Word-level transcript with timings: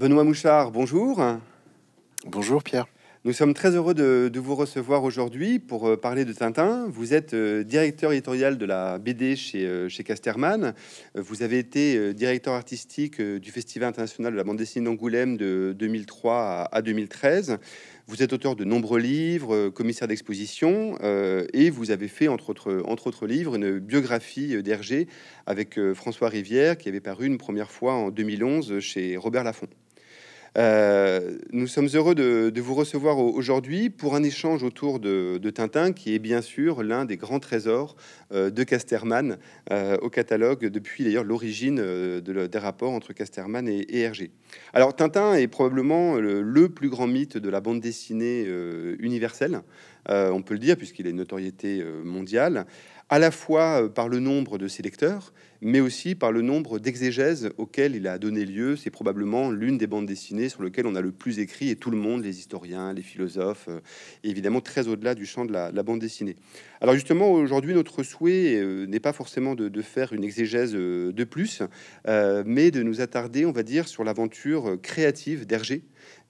Benoît 0.00 0.24
Mouchard, 0.24 0.70
bonjour. 0.70 1.22
Bonjour 2.24 2.62
Pierre. 2.62 2.86
Nous 3.26 3.34
sommes 3.34 3.52
très 3.52 3.76
heureux 3.76 3.92
de, 3.92 4.38
vous 4.38 4.54
recevoir 4.54 5.04
aujourd'hui 5.04 5.58
pour 5.58 5.86
euh, 5.86 5.96
parler 5.98 6.24
de 6.24 6.32
Tintin. 6.32 6.86
Vous 6.88 7.12
êtes 7.12 7.34
euh, 7.34 7.64
directeur 7.64 8.10
éditorial 8.12 8.56
de 8.56 8.64
la 8.64 8.96
BD 8.96 9.36
chez, 9.36 9.66
euh, 9.66 9.90
chez 9.90 10.02
Casterman. 10.02 10.72
Vous 11.14 11.42
avez 11.42 11.58
été 11.58 12.14
directeur 12.14 12.54
artistique 12.54 13.20
du 13.20 13.50
Festival 13.50 13.90
international 13.90 14.32
de 14.32 14.38
la 14.38 14.44
bande 14.44 14.56
dessinée 14.56 14.86
d'Angoulême 14.86 15.36
de 15.36 15.76
2003 15.78 16.70
à 16.72 16.80
2013. 16.80 17.58
Vous 18.06 18.22
êtes 18.22 18.32
auteur 18.32 18.56
de 18.56 18.64
nombreux 18.64 19.00
livres, 19.00 19.68
commissaire 19.68 20.08
d'exposition, 20.08 20.96
et 21.52 21.68
vous 21.68 21.90
avez 21.90 22.08
fait, 22.08 22.28
entre 22.28 22.50
autres, 22.50 22.82
entre 22.86 23.06
autres 23.06 23.26
livres, 23.26 23.54
une 23.54 23.78
biographie 23.78 24.62
d'Hergé 24.62 25.08
avec 25.46 25.78
François 25.94 26.30
Rivière, 26.30 26.78
qui 26.78 26.88
avait 26.88 27.00
paru 27.00 27.26
une 27.26 27.38
première 27.38 27.70
fois 27.70 27.92
en 27.92 28.10
2011 28.10 28.80
chez 28.80 29.16
Robert 29.16 29.44
Laffont. 29.44 29.68
Euh, 30.58 31.38
nous 31.52 31.66
sommes 31.66 31.88
heureux 31.94 32.14
de, 32.14 32.60
vous 32.60 32.74
recevoir 32.74 33.18
aujourd'hui 33.18 33.88
pour 33.88 34.14
un 34.14 34.22
échange 34.22 34.62
autour 34.62 34.98
de, 34.98 35.50
Tintin, 35.50 35.92
qui 35.92 36.14
est 36.14 36.18
bien 36.18 36.42
sûr 36.42 36.82
l'un 36.82 37.04
des 37.04 37.16
grands 37.16 37.38
trésors 37.40 37.96
euh, 38.32 38.50
de 38.50 38.62
Casterman 38.64 39.38
euh, 39.70 39.96
au 40.02 40.10
catalogue 40.10 40.66
depuis 40.66 41.04
d'ailleurs 41.04 41.24
l'origine 41.24 42.20
des 42.20 42.58
rapports 42.58 42.92
entre 42.92 43.12
Casterman 43.12 43.68
et, 43.68 44.00
Hergé. 44.00 44.30
Alors 44.72 44.94
Tintin 44.94 45.34
est 45.34 45.48
probablement 45.48 46.16
le, 46.16 46.68
plus 46.68 46.88
grand 46.88 47.06
mythe 47.06 47.36
de 47.36 47.48
la 47.48 47.60
bande 47.60 47.80
dessinée 47.80 48.46
universelle, 48.98 49.62
on 50.08 50.42
peut 50.42 50.54
le 50.54 50.60
dire 50.60 50.76
puisqu'il 50.76 51.06
a 51.06 51.10
une 51.10 51.16
notoriété 51.16 51.84
mondiale 52.04 52.66
à 53.10 53.18
la 53.18 53.32
fois 53.32 53.92
par 53.92 54.08
le 54.08 54.20
nombre 54.20 54.56
de 54.56 54.68
ses 54.68 54.84
lecteurs, 54.84 55.32
mais 55.62 55.80
aussi 55.80 56.14
par 56.14 56.30
le 56.30 56.42
nombre 56.42 56.78
d'exégèses 56.78 57.50
auxquelles 57.58 57.96
il 57.96 58.06
a 58.06 58.18
donné 58.18 58.44
lieu. 58.44 58.76
C'est 58.76 58.90
probablement 58.90 59.50
l'une 59.50 59.78
des 59.78 59.88
bandes 59.88 60.06
dessinées 60.06 60.48
sur 60.48 60.62
lesquelles 60.62 60.86
on 60.86 60.94
a 60.94 61.00
le 61.00 61.10
plus 61.10 61.40
écrit, 61.40 61.70
et 61.70 61.76
tout 61.76 61.90
le 61.90 61.96
monde, 61.96 62.22
les 62.22 62.38
historiens, 62.38 62.92
les 62.92 63.02
philosophes, 63.02 63.66
euh, 63.68 63.80
évidemment 64.22 64.60
très 64.60 64.86
au-delà 64.86 65.16
du 65.16 65.26
champ 65.26 65.44
de 65.44 65.52
la, 65.52 65.70
bande 65.82 65.98
dessinée. 65.98 66.36
Alors 66.80 66.94
justement, 66.94 67.32
aujourd'hui, 67.32 67.74
notre 67.74 68.04
souhait 68.04 68.54
euh, 68.56 68.86
n'est 68.86 69.00
pas 69.00 69.12
forcément 69.12 69.56
de, 69.56 69.82
faire 69.82 70.12
une 70.12 70.22
exégèse 70.22 70.74
euh, 70.74 71.12
de 71.12 71.24
plus, 71.24 71.62
mais 72.06 72.70
de 72.70 72.82
nous 72.82 73.00
attarder, 73.00 73.44
on 73.44 73.52
va 73.52 73.64
dire, 73.64 73.88
sur 73.88 74.04
l'aventure 74.04 74.78
créative 74.82 75.46
d'Hergé, 75.46 75.82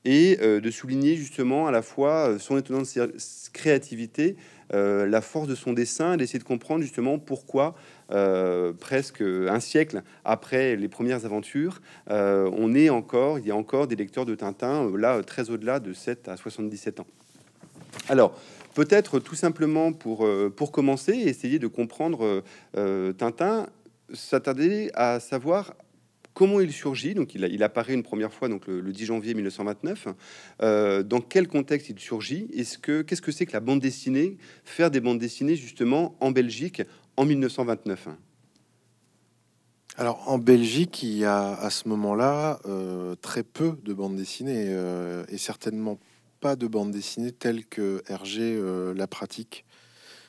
et 0.06 0.36
de 0.36 0.70
souligner 0.70 1.14
justement 1.14 1.66
à 1.66 1.70
la 1.70 1.82
fois 1.82 2.38
son 2.38 2.56
étonnante 2.56 2.86
créativité, 3.52 4.36
la 4.72 5.20
force 5.20 5.48
de 5.48 5.54
son 5.54 5.72
dessin, 5.72 6.16
d'essayer 6.16 6.38
de 6.38 6.44
comprendre 6.44 6.82
justement 6.82 7.18
pourquoi 7.18 7.74
euh, 8.12 8.72
presque 8.72 9.22
un 9.22 9.60
siècle 9.60 10.02
après 10.24 10.74
les 10.74 10.88
premières 10.88 11.24
aventures, 11.24 11.80
euh, 12.10 12.50
on 12.56 12.74
est 12.74 12.90
encore, 12.90 13.38
il 13.38 13.46
y 13.46 13.52
a 13.52 13.56
encore 13.56 13.86
des 13.86 13.94
lecteurs 13.94 14.26
de 14.26 14.34
Tintin, 14.34 14.84
euh, 14.84 14.96
là, 14.96 15.22
très 15.22 15.50
au-delà 15.50 15.78
de 15.78 15.92
7 15.92 16.28
à 16.28 16.36
77 16.36 16.98
ans. 16.98 17.06
Alors, 18.08 18.36
peut-être 18.74 19.20
tout 19.20 19.36
simplement 19.36 19.92
pour, 19.92 20.26
pour 20.56 20.72
commencer, 20.72 21.12
essayer 21.12 21.58
de 21.58 21.68
comprendre 21.68 22.42
Tintin, 22.72 23.68
s'attarder 24.12 24.90
à 24.94 25.20
savoir 25.20 25.74
comment 26.40 26.60
il 26.60 26.72
surgit. 26.72 27.12
Donc, 27.12 27.34
il, 27.34 27.62
apparaît 27.62 27.92
une 27.92 28.02
première 28.02 28.32
fois 28.32 28.48
donc 28.48 28.66
le, 28.66 28.80
10 28.80 29.04
janvier 29.04 29.34
1929. 29.34 30.06
dans 31.04 31.20
quel 31.20 31.46
contexte 31.48 31.90
il 31.90 31.98
surgit? 31.98 32.48
Est-ce 32.56 32.78
que 32.78 33.02
qu'est-ce 33.02 33.20
que 33.20 33.30
c'est 33.30 33.44
que 33.44 33.52
la 33.52 33.60
bande 33.60 33.80
dessinée? 33.80 34.38
Faire 34.64 34.90
des 34.90 35.00
bandes 35.00 35.18
dessinées 35.18 35.54
justement 35.54 36.16
en 36.18 36.30
Belgique 36.30 36.80
en 37.18 37.26
1929 37.26 38.08
alors 39.96 40.30
en 40.30 40.38
Belgique, 40.38 41.02
il 41.02 41.18
y 41.18 41.26
a 41.26 41.52
à 41.52 41.68
ce 41.68 41.86
moment-là 41.88 42.60
euh, 42.64 43.16
très 43.20 43.42
peu 43.42 43.76
de 43.84 43.92
bandes 43.92 44.16
dessinées 44.16 44.68
euh, 44.68 45.24
et 45.28 45.36
certainement 45.36 45.98
pas 46.40 46.56
de 46.56 46.66
bandes 46.66 46.92
dessinées 46.92 47.32
telles 47.32 47.66
que 47.66 48.02
Hergé 48.08 48.56
euh, 48.56 48.94
la 48.94 49.06
pratique, 49.06 49.66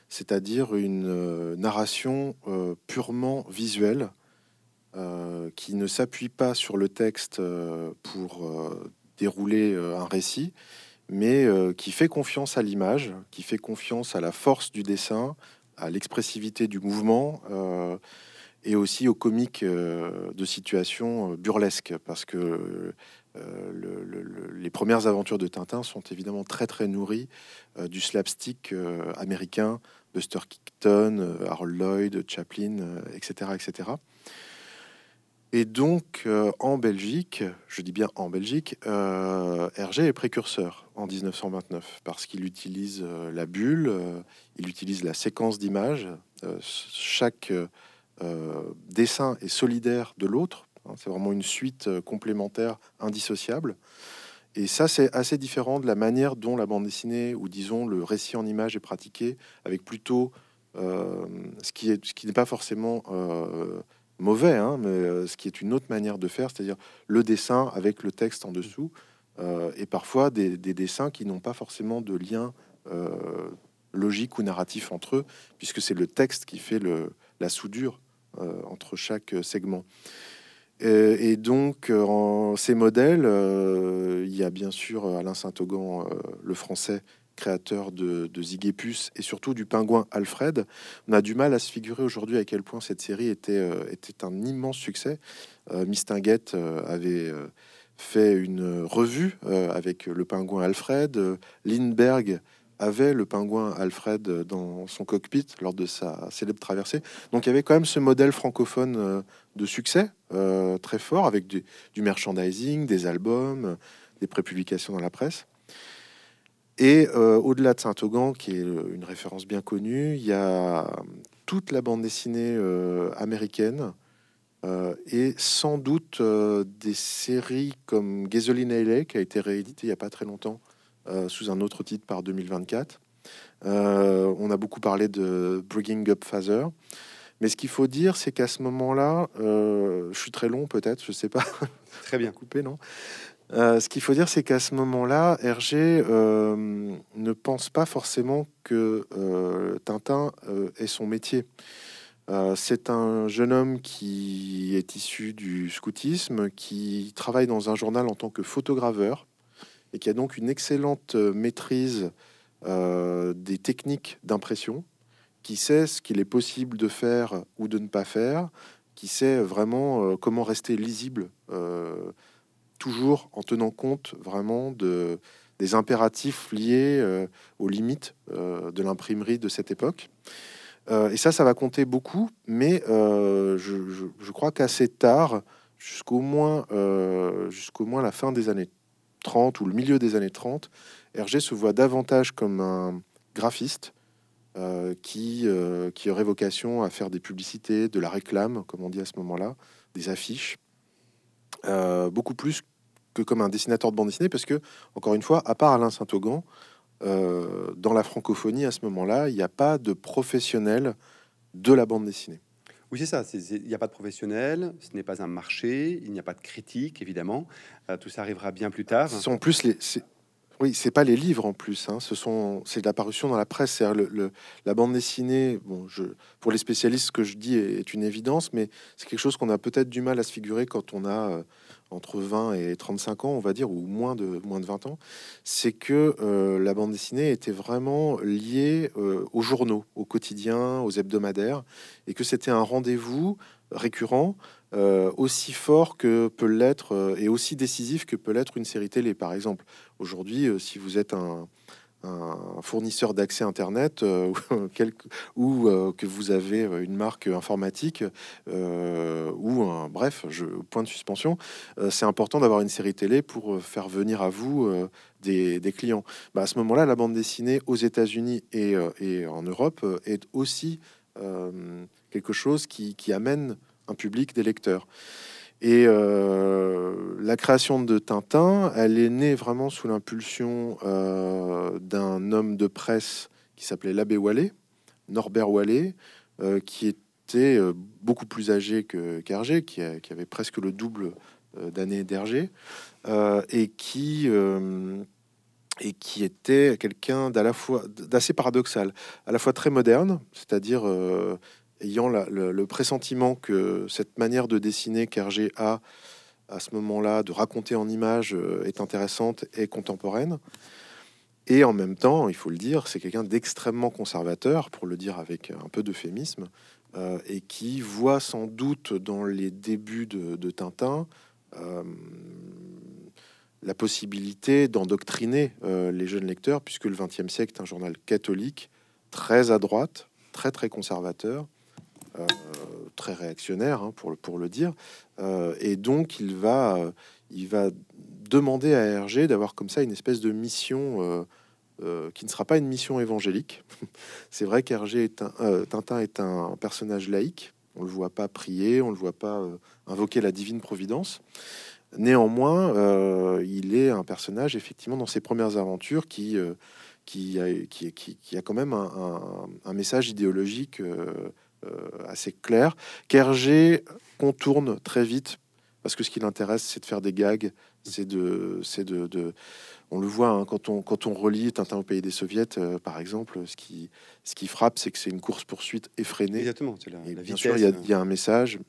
c'est-à-dire 0.09 0.75
une 0.75 1.55
narration 1.55 2.35
purement 2.87 3.45
visuelle 3.49 4.09
qui 5.55 5.75
ne 5.75 5.87
s'appuie 5.87 6.29
pas 6.29 6.53
sur 6.53 6.75
le 6.77 6.89
texte 6.89 7.41
pour 8.03 8.75
dérouler 9.17 9.75
un 9.75 10.05
récit, 10.05 10.53
mais 11.09 11.47
qui 11.77 11.91
fait 11.91 12.07
confiance 12.07 12.57
à 12.57 12.61
l'image, 12.61 13.13
qui 13.31 13.43
fait 13.43 13.57
confiance 13.57 14.15
à 14.15 14.21
la 14.21 14.31
force 14.31 14.71
du 14.71 14.83
dessin, 14.83 15.35
à 15.81 15.89
l'expressivité 15.89 16.67
du 16.67 16.79
mouvement 16.79 17.41
euh, 17.49 17.97
et 18.63 18.75
aussi 18.75 19.07
au 19.07 19.15
comique 19.15 19.63
euh, 19.63 20.31
de 20.33 20.45
situation 20.45 21.33
euh, 21.33 21.35
burlesque, 21.35 21.95
parce 22.05 22.23
que 22.25 22.93
les 24.57 24.69
premières 24.69 25.07
aventures 25.07 25.37
de 25.37 25.47
Tintin 25.47 25.83
sont 25.83 26.01
évidemment 26.11 26.43
très 26.43 26.67
très 26.67 26.89
nourries 26.89 27.29
du 27.87 28.01
slapstick 28.01 28.75
américain, 29.15 29.79
Buster 30.13 30.39
Keaton, 30.49 31.37
Harold 31.47 31.73
Lloyd, 31.73 32.25
Chaplin, 32.27 32.97
etc., 33.15 33.51
etc. 33.55 33.91
Et 35.53 35.65
donc, 35.65 36.23
euh, 36.25 36.51
en 36.59 36.77
Belgique, 36.77 37.43
je 37.67 37.81
dis 37.81 37.91
bien 37.91 38.07
en 38.15 38.29
Belgique, 38.29 38.77
euh, 38.87 39.69
Hergé 39.75 40.05
est 40.05 40.13
précurseur 40.13 40.89
en 40.95 41.07
1929 41.07 41.99
parce 42.05 42.25
qu'il 42.25 42.45
utilise 42.45 43.01
euh, 43.03 43.31
la 43.33 43.45
bulle, 43.45 43.91
il 44.57 44.69
utilise 44.69 45.03
la 45.03 45.13
séquence 45.13 45.59
d'images. 45.59 46.07
chaque 46.61 47.51
dessin 48.89 49.35
est 49.41 49.49
solidaire 49.49 50.13
de 50.17 50.27
l'autre. 50.27 50.67
Hein, 50.87 50.93
c'est 50.95 51.09
vraiment 51.09 51.33
une 51.33 51.43
suite 51.43 51.89
complémentaire, 52.01 52.79
indissociable. 52.99 53.75
Et 54.55 54.67
ça, 54.67 54.87
c'est 54.87 55.13
assez 55.13 55.37
différent 55.37 55.81
de 55.81 55.87
la 55.87 55.95
manière 55.95 56.37
dont 56.37 56.55
la 56.55 56.65
bande 56.65 56.85
dessinée, 56.85 57.35
ou 57.35 57.49
disons 57.49 57.87
le 57.87 58.03
récit 58.03 58.37
en 58.37 58.45
images, 58.45 58.75
est 58.75 58.81
pratiqué, 58.81 59.37
avec 59.65 59.83
plutôt 59.83 60.31
ce 60.75 61.71
qui 61.71 62.25
n'est 62.25 62.33
pas 62.33 62.45
forcément 62.45 63.03
mauvais, 64.21 64.55
hein, 64.55 64.77
mais 64.79 64.87
euh, 64.87 65.27
ce 65.27 65.35
qui 65.35 65.47
est 65.47 65.61
une 65.61 65.73
autre 65.73 65.87
manière 65.89 66.17
de 66.17 66.27
faire, 66.27 66.49
c'est-à-dire 66.51 66.77
le 67.07 67.23
dessin 67.23 67.69
avec 67.73 68.03
le 68.03 68.11
texte 68.11 68.45
en 68.45 68.51
dessous, 68.51 68.91
euh, 69.39 69.71
et 69.75 69.85
parfois 69.85 70.29
des, 70.29 70.57
dessins 70.57 71.09
qui 71.09 71.25
n'ont 71.25 71.39
pas 71.39 71.53
forcément 71.53 72.01
de 72.01 72.15
lien 72.15 72.53
euh, 72.91 73.09
logique 73.91 74.37
ou 74.37 74.43
narratif 74.43 74.91
entre 74.91 75.17
eux, 75.17 75.25
puisque 75.57 75.81
c'est 75.81 75.93
le 75.93 76.07
texte 76.07 76.45
qui 76.45 76.59
fait 76.59 76.79
la 77.39 77.49
soudure 77.49 77.99
entre 78.37 78.95
chaque 78.95 79.35
segment. 79.41 79.83
Et, 80.79 81.35
donc, 81.35 81.91
en 81.91 82.55
ces 82.55 82.73
modèles, 82.73 83.27
il 84.25 84.33
y 84.33 84.43
a 84.43 84.49
bien 84.49 84.71
sûr 84.71 85.05
Alain 85.17 85.33
Saint-Augan, 85.33 86.07
le 86.41 86.53
français, 86.53 87.03
créateur 87.41 87.91
de, 87.91 88.27
de 88.27 88.41
et 89.15 89.21
surtout 89.21 89.53
du 89.55 89.65
pingouin 89.65 90.05
Alfred. 90.11 90.65
On 91.07 91.13
a 91.13 91.21
du 91.21 91.33
mal 91.33 91.53
à 91.55 91.59
se 91.59 91.71
figurer 91.71 92.03
aujourd'hui 92.03 92.37
à 92.37 92.45
quel 92.45 92.61
point 92.61 92.81
cette 92.81 93.01
série 93.01 93.29
était, 93.29 93.57
euh, 93.57 93.89
était 93.91 94.23
un 94.23 94.43
immense 94.43 94.77
succès. 94.77 95.19
Euh, 95.71 95.85
Mistinguett 95.85 96.53
euh, 96.53 96.83
avait 96.85 97.33
fait 97.97 98.33
une 98.33 98.83
revue 98.83 99.37
avec 99.43 100.05
le 100.07 100.25
pingouin 100.25 100.63
Alfred. 100.63 101.37
Lindbergh 101.65 102.39
avait 102.79 103.13
le 103.13 103.25
pingouin 103.25 103.73
Alfred 103.73 104.23
dans 104.43 104.87
son 104.87 105.05
cockpit 105.05 105.45
lors 105.61 105.73
de 105.73 105.85
sa 105.85 106.27
célèbre 106.31 106.59
traversée. 106.59 107.01
Donc 107.31 107.45
il 107.45 107.49
y 107.49 107.51
avait 107.51 107.61
quand 107.61 107.75
même 107.75 107.85
ce 107.85 107.99
modèle 107.99 108.31
francophone 108.31 109.23
de 109.55 109.65
succès 109.67 110.09
très 110.81 110.97
fort 110.97 111.27
avec 111.27 111.45
du, 111.45 111.63
du 111.93 112.01
merchandising, 112.01 112.87
des 112.87 113.05
albums, 113.05 113.77
des 114.19 114.27
prépublications 114.27 114.93
dans 114.93 114.99
la 114.99 115.11
presse. 115.11 115.45
Et 116.81 117.07
euh, 117.13 117.37
au-delà 117.37 117.75
de 117.75 117.79
Saint-Augan, 117.79 118.33
qui 118.33 118.57
est 118.57 118.63
euh, 118.63 118.91
une 118.91 119.03
référence 119.03 119.45
bien 119.45 119.61
connue, 119.61 120.15
il 120.15 120.25
y 120.25 120.33
a 120.33 120.91
toute 121.45 121.71
la 121.71 121.83
bande 121.83 122.01
dessinée 122.01 122.55
euh, 122.57 123.11
américaine 123.17 123.93
et 125.07 125.33
sans 125.37 125.79
doute 125.79 126.21
des 126.21 126.93
séries 126.93 127.73
comme 127.87 128.27
Gasoline 128.27 128.71
LA, 128.71 129.05
qui 129.05 129.17
a 129.17 129.19
été 129.19 129.39
réédité 129.39 129.87
il 129.87 129.89
n'y 129.89 129.91
a 129.91 129.95
pas 129.95 130.11
très 130.11 130.23
longtemps 130.23 130.61
sous 131.29 131.49
un 131.49 131.61
autre 131.61 131.81
titre 131.81 132.05
par 132.05 132.21
2024. 132.21 133.01
on 133.63 134.51
a 134.51 134.57
beaucoup 134.57 134.79
parlé 134.79 135.07
de 135.07 135.65
Bringing 135.67 136.07
Up 136.11 136.23
Father. 136.23 136.67
Mais 137.39 137.49
ce 137.49 137.55
qu'il 137.55 137.69
faut 137.69 137.87
dire, 137.87 138.15
c'est 138.15 138.31
qu'à 138.31 138.45
ce 138.45 138.61
moment-là, 138.61 139.29
je 139.39 140.11
suis 140.13 140.29
très 140.29 140.47
long 140.47 140.67
peut-être, 140.67 141.03
je 141.03 141.11
sais 141.11 141.27
pas. 141.29 141.43
Très 142.03 142.19
bien 142.19 142.31
coupé, 142.31 142.61
non? 142.61 142.77
Euh, 143.53 143.79
ce 143.81 143.89
qu'il 143.89 144.01
faut 144.01 144.13
dire, 144.13 144.29
c'est 144.29 144.43
qu'à 144.43 144.59
ce 144.59 144.75
moment-là, 144.75 145.37
Hergé 145.41 146.03
euh, 146.07 146.95
ne 147.15 147.31
pense 147.33 147.69
pas 147.69 147.85
forcément 147.85 148.47
que 148.63 149.07
euh, 149.17 149.77
Tintin 149.83 150.31
est 150.77 150.87
son 150.87 151.05
métier. 151.05 151.45
c'est 152.55 152.89
un 152.89 153.27
jeune 153.27 153.51
homme 153.51 153.81
qui 153.81 154.75
est 154.77 154.95
issu 154.95 155.33
du 155.33 155.69
scoutisme, 155.69 156.49
qui 156.49 157.11
travaille 157.15 157.47
dans 157.47 157.69
un 157.69 157.75
journal 157.75 158.07
en 158.07 158.15
tant 158.15 158.29
que 158.29 158.41
photograveur 158.41 159.27
et 159.91 159.99
qui 159.99 160.09
a 160.09 160.13
donc 160.13 160.37
une 160.37 160.49
excellente 160.49 161.15
maîtrise 161.15 162.11
des 162.65 163.57
techniques 163.57 164.17
d'impression, 164.23 164.85
qui 165.43 165.57
sait 165.57 165.87
ce 165.87 166.01
qu'il 166.01 166.21
est 166.21 166.25
possible 166.25 166.77
de 166.77 166.87
faire 166.87 167.43
ou 167.57 167.67
de 167.67 167.79
ne 167.79 167.87
pas 167.87 168.05
faire, 168.05 168.49
qui 168.95 169.09
sait 169.09 169.41
vraiment 169.41 170.15
comment 170.15 170.43
rester 170.43 170.77
lisible 170.77 171.29
toujours 172.81 173.29
en 173.33 173.43
tenant 173.43 173.71
compte 173.71 174.15
vraiment 174.19 174.71
de, 174.71 175.19
des 175.59 175.75
impératifs 175.75 176.51
liés 176.51 177.27
aux 177.59 177.69
limites 177.69 178.15
de 178.29 178.81
l'imprimerie 178.81 179.37
de 179.39 179.47
cette 179.47 179.69
époque. 179.69 180.09
et 180.89 181.17
ça, 181.17 181.31
ça 181.31 181.43
va 181.43 181.53
compter 181.53 181.85
beaucoup, 181.85 182.29
mais 182.47 182.81
je, 182.87 183.57
je, 183.57 184.31
crois 184.31 184.51
qu'assez 184.51 184.87
tard, 184.87 185.43
jusqu'au 185.77 186.21
moins, 186.21 186.65
jusqu'au 187.49 187.85
moins 187.85 188.01
la 188.01 188.11
fin 188.11 188.31
des 188.31 188.49
années 188.49 188.69
30 189.23 189.61
ou 189.61 189.65
le 189.65 189.73
milieu 189.73 189.99
des 189.99 190.15
années 190.15 190.31
30, 190.31 190.69
Hergé 191.13 191.39
se 191.39 191.53
voit 191.53 191.73
davantage 191.73 192.31
comme 192.31 192.59
un 192.59 193.01
graphiste 193.35 193.93
euh, 194.57 194.95
qui, 195.01 195.43
euh, 195.45 195.91
qui 195.91 196.09
aurait 196.09 196.23
vocation 196.23 196.83
à 196.83 196.89
faire 196.89 197.09
des 197.09 197.19
publicités, 197.19 197.87
de 197.87 197.99
la 197.99 198.09
réclame, 198.09 198.63
comme 198.65 198.83
on 198.83 198.89
dit 198.89 198.99
à 198.99 199.05
ce 199.05 199.13
moment-là, 199.17 199.55
des 199.93 200.09
affiches, 200.09 200.57
euh, 201.65 202.09
beaucoup 202.09 202.33
plus 202.33 202.61
que 203.13 203.21
comme 203.21 203.41
un 203.41 203.49
dessinateur 203.49 203.91
de 203.91 203.95
bande 203.95 204.07
dessinée, 204.07 204.29
parce 204.29 204.45
que, 204.45 204.61
encore 204.95 205.15
une 205.15 205.21
fois, 205.21 205.41
à 205.45 205.55
part 205.55 205.73
Alain 205.73 205.89
Saint-Augan, 205.89 206.43
dans 207.03 207.93
la 207.93 208.03
francophonie, 208.03 208.63
à 208.65 208.71
ce 208.71 208.79
moment-là, 208.83 209.29
il 209.29 209.35
n'y 209.35 209.41
a 209.41 209.49
pas 209.49 209.79
de 209.79 209.91
professionnel 209.91 210.93
de 211.55 211.73
la 211.73 211.87
bande 211.87 212.05
dessinée. 212.05 212.41
Oui, 212.91 212.99
c'est 212.99 213.07
ça. 213.07 213.23
Il 213.33 213.65
n'y 213.65 213.73
a 213.73 213.79
pas 213.79 213.87
de 213.87 213.91
professionnel, 213.91 214.75
ce 214.79 214.89
n'est 214.93 215.01
pas 215.01 215.23
un 215.23 215.27
marché, 215.27 215.99
il 216.03 216.11
n'y 216.11 216.19
a 216.19 216.23
pas 216.23 216.35
de 216.35 216.41
critique, 216.41 217.01
évidemment. 217.01 217.47
tout 217.99 218.09
ça 218.09 218.21
arrivera 218.21 218.51
bien 218.51 218.69
plus 218.69 218.85
tard. 218.85 219.09
Ce 219.09 219.19
sont 219.19 219.39
plus 219.39 219.63
les, 219.63 219.77
oui, 220.61 220.75
c'est 220.75 220.91
pas 220.91 221.03
les 221.03 221.15
livres 221.15 221.45
en 221.45 221.53
plus. 221.53 221.89
Hein. 221.89 221.99
Ce 221.99 222.13
sont, 222.13 222.61
c'est 222.65 222.81
de 222.81 222.85
l'apparition 222.85 223.27
dans 223.27 223.35
la 223.35 223.47
presse. 223.47 223.71
C'est 223.71 223.93
le, 223.95 224.31
la 224.65 224.73
bande 224.75 224.93
dessinée. 224.93 225.59
Bon, 225.65 225.87
je, 225.87 226.03
pour 226.39 226.51
les 226.51 226.59
spécialistes, 226.59 227.07
ce 227.07 227.11
que 227.11 227.23
je 227.23 227.35
dis 227.35 227.57
est, 227.57 227.95
une 227.95 228.03
évidence, 228.03 228.53
mais 228.53 228.69
c'est 228.95 229.09
quelque 229.09 229.19
chose 229.19 229.37
qu'on 229.37 229.49
a 229.49 229.57
peut-être 229.57 229.89
du 229.89 230.01
mal 230.01 230.19
à 230.19 230.23
se 230.23 230.31
figurer 230.31 230.67
quand 230.67 230.93
on 230.93 231.03
a 231.03 231.31
euh, 231.31 231.43
entre 231.91 232.19
20 232.19 232.53
et 232.53 232.75
35 232.75 233.25
ans, 233.25 233.29
on 233.29 233.39
va 233.39 233.53
dire, 233.53 233.69
ou 233.69 233.81
moins 233.81 234.15
de 234.15 234.41
moins 234.43 234.59
de 234.59 234.65
20 234.65 234.85
ans. 234.87 234.97
C'est 235.43 235.73
que 235.73 236.15
euh, 236.21 236.59
la 236.59 236.73
bande 236.73 236.91
dessinée 236.91 237.31
était 237.31 237.51
vraiment 237.51 238.19
liée 238.21 238.91
euh, 238.97 239.25
aux 239.33 239.41
journaux, 239.41 239.85
au 239.95 240.05
quotidien, 240.05 240.79
aux 240.79 240.91
hebdomadaires, 240.91 241.63
et 242.07 242.13
que 242.13 242.23
c'était 242.23 242.51
un 242.51 242.61
rendez-vous 242.61 243.37
récurrent 243.71 244.35
euh, 244.73 245.11
aussi 245.17 245.51
fort 245.51 245.97
que 245.97 246.29
peut 246.29 246.45
l'être 246.45 247.15
et 247.17 247.27
aussi 247.27 247.55
décisif 247.55 248.05
que 248.05 248.15
peut 248.15 248.31
l'être 248.31 248.57
une 248.57 248.65
série 248.65 248.89
télé, 248.89 249.13
par 249.13 249.33
exemple. 249.33 249.65
Aujourd'hui, 249.99 250.47
si 250.59 250.79
vous 250.79 250.97
êtes 250.97 251.13
un, 251.13 251.47
fournisseur 252.61 253.13
d'accès 253.13 253.43
Internet 253.43 254.03
ou 255.35 255.69
que 255.97 256.05
vous 256.05 256.31
avez 256.31 256.61
une 256.61 256.95
marque 256.95 257.27
informatique 257.27 258.03
ou 258.47 259.63
un 259.63 259.89
bref, 259.89 260.25
point 260.69 260.83
de 260.83 260.87
suspension, 260.87 261.37
c'est 261.89 262.05
important 262.05 262.39
d'avoir 262.39 262.61
une 262.61 262.69
série 262.69 262.93
télé 262.93 263.21
pour 263.21 263.61
faire 263.61 263.87
venir 263.87 264.21
à 264.21 264.29
vous 264.29 264.71
des, 265.21 265.73
clients. 265.75 266.03
Bah, 266.33 266.41
à 266.43 266.47
ce 266.47 266.57
moment-là, 266.59 266.85
la 266.85 266.95
bande 266.95 267.13
dessinée 267.13 267.61
aux 267.67 267.75
États-Unis 267.75 268.43
et, 268.51 268.75
en 269.27 269.43
Europe 269.43 269.85
est 270.05 270.23
aussi 270.33 270.79
quelque 271.15 272.33
chose 272.33 272.67
qui, 272.67 272.95
qui 272.95 273.13
amène 273.13 273.57
public 273.95 274.33
des 274.33 274.43
lecteurs. 274.43 274.87
Et 275.61 275.85
euh, 275.85 277.15
la 277.19 277.37
création 277.37 277.81
de 277.81 277.99
Tintin, 277.99 278.73
elle 278.75 278.97
est 278.97 279.09
née 279.09 279.35
vraiment 279.35 279.69
sous 279.69 279.87
l'impulsion 279.87 280.79
euh, 280.83 281.77
d'un 281.79 282.31
homme 282.31 282.57
de 282.57 282.65
presse 282.65 283.29
qui 283.55 283.65
s'appelait 283.65 283.93
l'abbé 283.93 284.17
Wallet, 284.17 284.53
Norbert 285.07 285.51
Wallet, 285.51 285.93
euh, 286.41 286.59
qui 286.59 286.87
était 286.87 287.59
beaucoup 288.01 288.25
plus 288.25 288.49
âgé 288.51 288.83
que 288.83 289.21
qu'Hergé, 289.21 289.63
qui, 289.63 289.81
avait 289.81 290.25
presque 290.25 290.57
le 290.57 290.73
double 290.73 291.13
d'années 291.55 292.03
d'Hergé, 292.03 292.49
et 293.49 293.67
qui 293.69 294.27
et 295.79 295.93
qui 295.93 296.23
était 296.25 296.75
quelqu'un 296.77 297.31
d'assez 297.31 298.33
paradoxal, 298.33 298.93
à 299.25 299.31
la 299.31 299.39
fois 299.39 299.53
très 299.53 299.69
moderne, 299.69 300.19
c'est-à-dire 300.33 300.83
ayant 301.81 302.09
le, 302.09 302.65
pressentiment 302.65 303.35
que 303.35 303.85
cette 303.89 304.17
manière 304.17 304.47
de 304.47 304.57
dessiner 304.57 305.07
qu'Hergé 305.07 305.51
a 305.55 305.81
à 306.51 306.59
ce 306.59 306.75
moment-là, 306.75 307.23
de 307.23 307.31
raconter 307.31 307.75
en 307.75 307.87
images, 307.87 308.35
euh, 308.35 308.63
est 308.65 308.81
intéressante 308.81 309.45
et 309.53 309.67
contemporaine. 309.67 310.37
Et 311.47 311.63
en 311.63 311.73
même 311.73 311.95
temps, 311.95 312.29
il 312.29 312.35
faut 312.35 312.49
le 312.49 312.57
dire, 312.57 312.87
c'est 312.87 312.99
quelqu'un 312.99 313.23
d'extrêmement 313.23 313.89
conservateur, 313.89 314.69
pour 314.69 314.85
le 314.85 314.97
dire 314.97 315.17
avec 315.17 315.51
un 315.51 315.69
peu 315.69 315.81
d'euphémisme, 315.81 316.49
euh, 316.95 317.19
et 317.25 317.41
qui 317.41 317.81
voit 317.81 318.19
sans 318.19 318.47
doute 318.47 318.93
dans 318.93 319.23
les 319.23 319.49
débuts 319.49 320.05
de, 320.05 320.51
Tintin 320.51 321.07
euh, 321.55 321.83
la 323.63 323.73
possibilité 323.73 324.67
d'endoctriner 324.67 325.53
les 325.63 326.07
jeunes 326.07 326.25
lecteurs, 326.25 326.61
puisque 326.61 326.85
le 326.85 326.95
XXe 326.95 327.27
siècle 327.27 327.53
est 327.55 327.61
un 327.61 327.65
journal 327.65 327.95
catholique, 328.07 328.71
très 329.11 329.51
à 329.51 329.59
droite, 329.59 330.07
très 330.31 330.51
très 330.51 330.67
conservateur, 330.67 331.47
euh, 332.21 332.89
très 332.95 333.13
réactionnaire, 333.13 333.81
hein, 333.81 333.93
pour, 333.95 334.11
le, 334.11 334.15
pour 334.15 334.37
le 334.37 334.49
dire. 334.49 334.73
Euh, 335.19 335.55
et 335.59 335.75
donc, 335.75 336.19
il 336.19 336.35
va, 336.35 336.75
euh, 336.77 336.91
il 337.29 337.47
va 337.47 337.69
demander 338.29 338.73
à 338.73 338.83
Hergé 338.83 339.27
d'avoir 339.27 339.55
comme 339.55 339.69
ça 339.69 339.83
une 339.83 339.91
espèce 339.91 340.21
de 340.21 340.31
mission 340.31 341.25
qui 342.13 342.25
ne 342.25 342.29
sera 342.29 342.45
pas 342.45 342.57
une 342.57 342.67
mission 342.67 342.99
évangélique. 342.99 343.63
C'est 344.29 344.45
vrai 344.45 344.61
qu'Hergé 344.61 345.03
est 345.03 345.23
un, 345.23 345.65
Tintin 345.67 345.99
est 345.99 346.19
un 346.19 346.55
personnage 346.59 347.09
laïque. 347.09 347.53
On 347.75 347.83
le 347.83 347.89
voit 347.89 348.11
pas 348.11 348.27
prier, 348.27 348.81
on 348.81 348.89
le 348.89 348.95
voit 348.95 349.13
pas 349.13 349.41
invoquer 349.87 350.21
la 350.21 350.31
divine 350.31 350.61
providence. 350.61 351.21
Néanmoins, 351.97 353.41
il 353.41 353.73
est 353.75 353.89
un 353.89 354.03
personnage 354.03 354.55
effectivement 354.55 354.95
dans 354.95 355.07
ses 355.07 355.21
premières 355.21 355.57
aventures 355.57 356.07
qui 356.07 356.37
qui 357.05 357.39
a, 357.39 357.45
a 358.37 358.41
quand 358.41 358.53
même 358.53 358.73
un, 358.73 359.73
message 359.73 360.09
idéologique 360.09 360.81
assez 362.07 362.31
clair, 362.31 362.75
qu'Hergé 363.07 363.83
contourne 364.17 364.79
très 364.79 365.03
vite, 365.03 365.37
parce 365.83 365.95
que 365.95 366.03
ce 366.03 366.09
qui 366.09 366.19
l'intéresse, 366.19 366.63
c'est 366.63 366.79
de 366.79 366.85
faire 366.85 367.01
des 367.01 367.13
gags, 367.13 367.51
c'est 367.83 368.05
de, 368.05 368.59
c'est 368.63 368.83
de, 368.83 369.07
de, 369.07 369.33
on 369.89 369.99
le 369.99 370.07
voit 370.07 370.29
hein, 370.29 370.45
quand 370.45 370.69
on 370.69 370.81
quand 370.81 371.07
on 371.07 371.13
relit 371.13 371.51
Tintin 371.51 371.77
au 371.77 371.83
pays 371.83 372.01
des 372.01 372.11
soviets, 372.11 372.57
euh, 372.57 372.79
par 372.79 372.99
exemple, 372.99 373.39
ce 373.45 373.55
qui 373.55 373.89
ce 374.23 374.35
qui 374.35 374.47
frappe, 374.47 374.79
c'est 374.79 374.91
que 374.91 374.97
c'est 374.97 375.09
une 375.09 375.21
course 375.21 375.43
poursuite 375.43 375.89
effrénée. 375.97 376.39
Exactement. 376.39 376.75
La, 376.87 376.99
bien 377.21 377.35
sûr, 377.35 377.57
il 377.57 377.87
y, 377.87 377.93
a 377.93 377.99
un 377.99 378.05
message. 378.05 378.59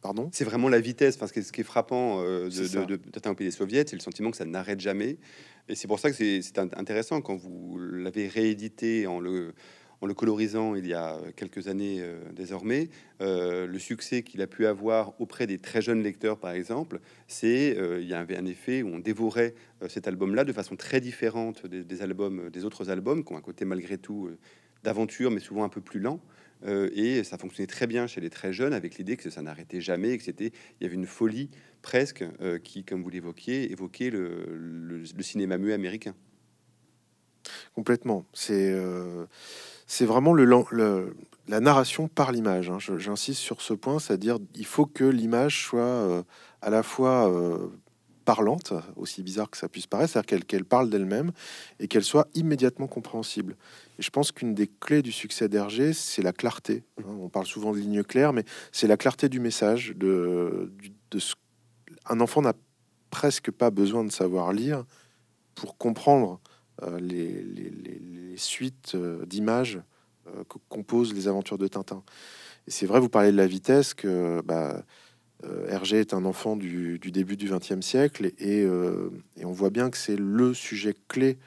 Pardon? 0.00 0.30
C'est 0.32 0.44
vraiment 0.44 0.68
la 0.68 0.78
vitesse, 0.78 1.16
parce 1.16 1.32
que 1.32 1.42
ce 1.42 1.50
qui 1.50 1.62
est 1.62 1.64
frappant 1.64 2.22
euh, 2.22 2.48
de, 2.48 2.84
de, 2.84 2.96
Tintin 2.96 3.30
au 3.30 3.34
pays 3.34 3.48
des 3.48 3.52
soviets, 3.52 3.84
c'est 3.86 3.96
le 3.96 4.02
sentiment 4.02 4.30
que 4.30 4.36
ça 4.36 4.44
n'arrête 4.44 4.80
jamais. 4.80 5.18
Et 5.68 5.74
c'est 5.74 5.88
pour 5.88 5.98
ça 5.98 6.10
que 6.10 6.16
c'est 6.16 6.58
intéressant 6.58 7.20
quand 7.20 7.34
vous 7.34 7.78
l'avez 7.78 8.28
réédité 8.28 9.08
en 9.08 9.18
le 9.18 9.52
le 10.06 10.14
colorisant 10.14 10.74
il 10.74 10.86
y 10.86 10.94
a 10.94 11.18
quelques 11.36 11.68
années 11.68 11.98
euh, 12.00 12.18
désormais, 12.32 12.88
euh, 13.20 13.66
le 13.66 13.78
succès 13.78 14.22
qu'il 14.22 14.42
a 14.42 14.46
pu 14.46 14.66
avoir 14.66 15.20
auprès 15.20 15.46
des 15.46 15.58
très 15.58 15.82
jeunes 15.82 16.02
lecteurs, 16.02 16.38
par 16.38 16.52
exemple, 16.52 17.00
c'est 17.28 17.76
euh, 17.76 18.00
il 18.00 18.08
y 18.08 18.14
avait 18.14 18.36
un 18.36 18.46
effet 18.46 18.82
où 18.82 18.88
on 18.88 18.98
dévorait 18.98 19.54
cet 19.88 20.08
album-là 20.08 20.44
de 20.44 20.52
façon 20.52 20.76
très 20.76 21.00
différente 21.00 21.66
des, 21.66 22.02
albums, 22.02 22.48
des 22.50 22.64
autres 22.64 22.90
albums, 22.90 23.24
qui 23.24 23.32
ont 23.32 23.36
un 23.36 23.42
côté 23.42 23.64
malgré 23.64 23.98
tout 23.98 24.30
d'aventure, 24.82 25.30
mais 25.30 25.40
souvent 25.40 25.64
un 25.64 25.68
peu 25.68 25.82
plus 25.82 26.00
lent. 26.00 26.18
et 26.66 27.22
ça 27.24 27.36
fonctionnait 27.36 27.66
très 27.66 27.86
bien 27.86 28.06
chez 28.06 28.22
les 28.22 28.30
très 28.30 28.54
jeunes, 28.54 28.72
avec 28.72 28.96
l'idée 28.96 29.18
que 29.18 29.28
ça 29.28 29.42
n'arrêtait 29.42 29.82
jamais, 29.82 30.16
que 30.16 30.24
c'était, 30.24 30.52
il 30.80 30.84
y 30.84 30.86
avait 30.86 30.94
une 30.94 31.06
folie 31.06 31.50
presque 31.82 32.24
qui, 32.64 32.84
comme 32.84 33.02
vous 33.02 33.10
l'évoquiez, 33.10 33.70
évoquait 33.70 34.08
le, 34.08 34.46
le, 34.56 35.22
cinéma 35.22 35.58
muet 35.58 35.74
américain. 35.74 36.14
Complètement. 37.74 38.24
C'est 38.32 38.74
c'est 39.86 40.04
vraiment 40.04 40.34
la 40.34 41.60
narration 41.60 42.08
par 42.08 42.32
l'image. 42.32 42.70
Hein. 42.70 42.78
J'insiste 42.78 43.40
sur 43.40 43.62
ce 43.62 43.72
point, 43.72 43.98
c'est-à-dire 43.98 44.38
il 44.54 44.66
faut 44.66 44.86
que 44.86 45.04
l'image 45.04 45.64
soit 45.64 45.80
euh, 45.80 46.22
à 46.60 46.70
la 46.70 46.82
fois 46.82 47.30
euh, 47.30 47.68
parlante, 48.24 48.72
aussi 48.96 49.22
bizarre 49.22 49.48
que 49.48 49.56
ça 49.56 49.68
puisse 49.68 49.86
paraître, 49.86 50.12
c'est-à-dire 50.12 50.44
qu'elle 50.46 50.64
parle 50.64 50.90
d'elle-même 50.90 51.30
et 51.78 51.86
qu'elle 51.86 52.02
soit 52.02 52.26
immédiatement 52.34 52.88
compréhensible. 52.88 53.56
Et 53.98 54.02
je 54.02 54.10
pense 54.10 54.32
qu'une 54.32 54.54
des 54.54 54.66
clés 54.66 55.02
du 55.02 55.12
succès 55.12 55.48
d'Hergé, 55.48 55.92
c'est 55.92 56.22
la 56.22 56.32
clarté. 56.32 56.82
Hein. 56.98 57.16
On 57.20 57.28
parle 57.28 57.46
souvent 57.46 57.72
de 57.72 57.78
ligne 57.78 58.02
claire, 58.02 58.32
mais 58.32 58.44
c'est 58.72 58.88
la 58.88 58.96
clarté 58.96 59.28
du 59.28 59.38
message. 59.38 59.94
Un 62.08 62.20
enfant 62.20 62.42
n'a 62.42 62.54
presque 63.10 63.52
pas 63.52 63.70
besoin 63.70 64.04
de 64.04 64.10
savoir 64.10 64.52
lire 64.52 64.84
pour 65.54 65.78
comprendre 65.78 66.40
euh, 66.82 66.98
les, 67.00 68.36
suites 68.36 68.92
euh, 68.94 69.24
d'images 69.24 69.80
euh, 70.28 70.44
que 70.44 70.58
composent 70.68 71.14
les 71.14 71.26
aventures 71.26 71.56
de 71.56 71.68
Tintin. 71.68 72.02
Et 72.66 72.70
c'est 72.70 72.84
vrai, 72.84 73.00
vous 73.00 73.08
parlez 73.08 73.32
de 73.32 73.36
la 73.36 73.46
vitesse, 73.46 73.94
que 73.94 74.42
bah, 74.42 74.82
Hergé 75.68 76.00
est 76.00 76.12
un 76.12 76.26
enfant 76.26 76.54
du, 76.54 76.98
début 76.98 77.36
du 77.36 77.48
XXe 77.48 77.80
siècle 77.80 78.32
et, 78.38 78.66
on 79.42 79.52
voit 79.52 79.70
bien 79.70 79.88
que 79.88 79.96
c'est 79.96 80.16
le 80.16 80.52
sujet 80.52 80.94
clé 81.08 81.38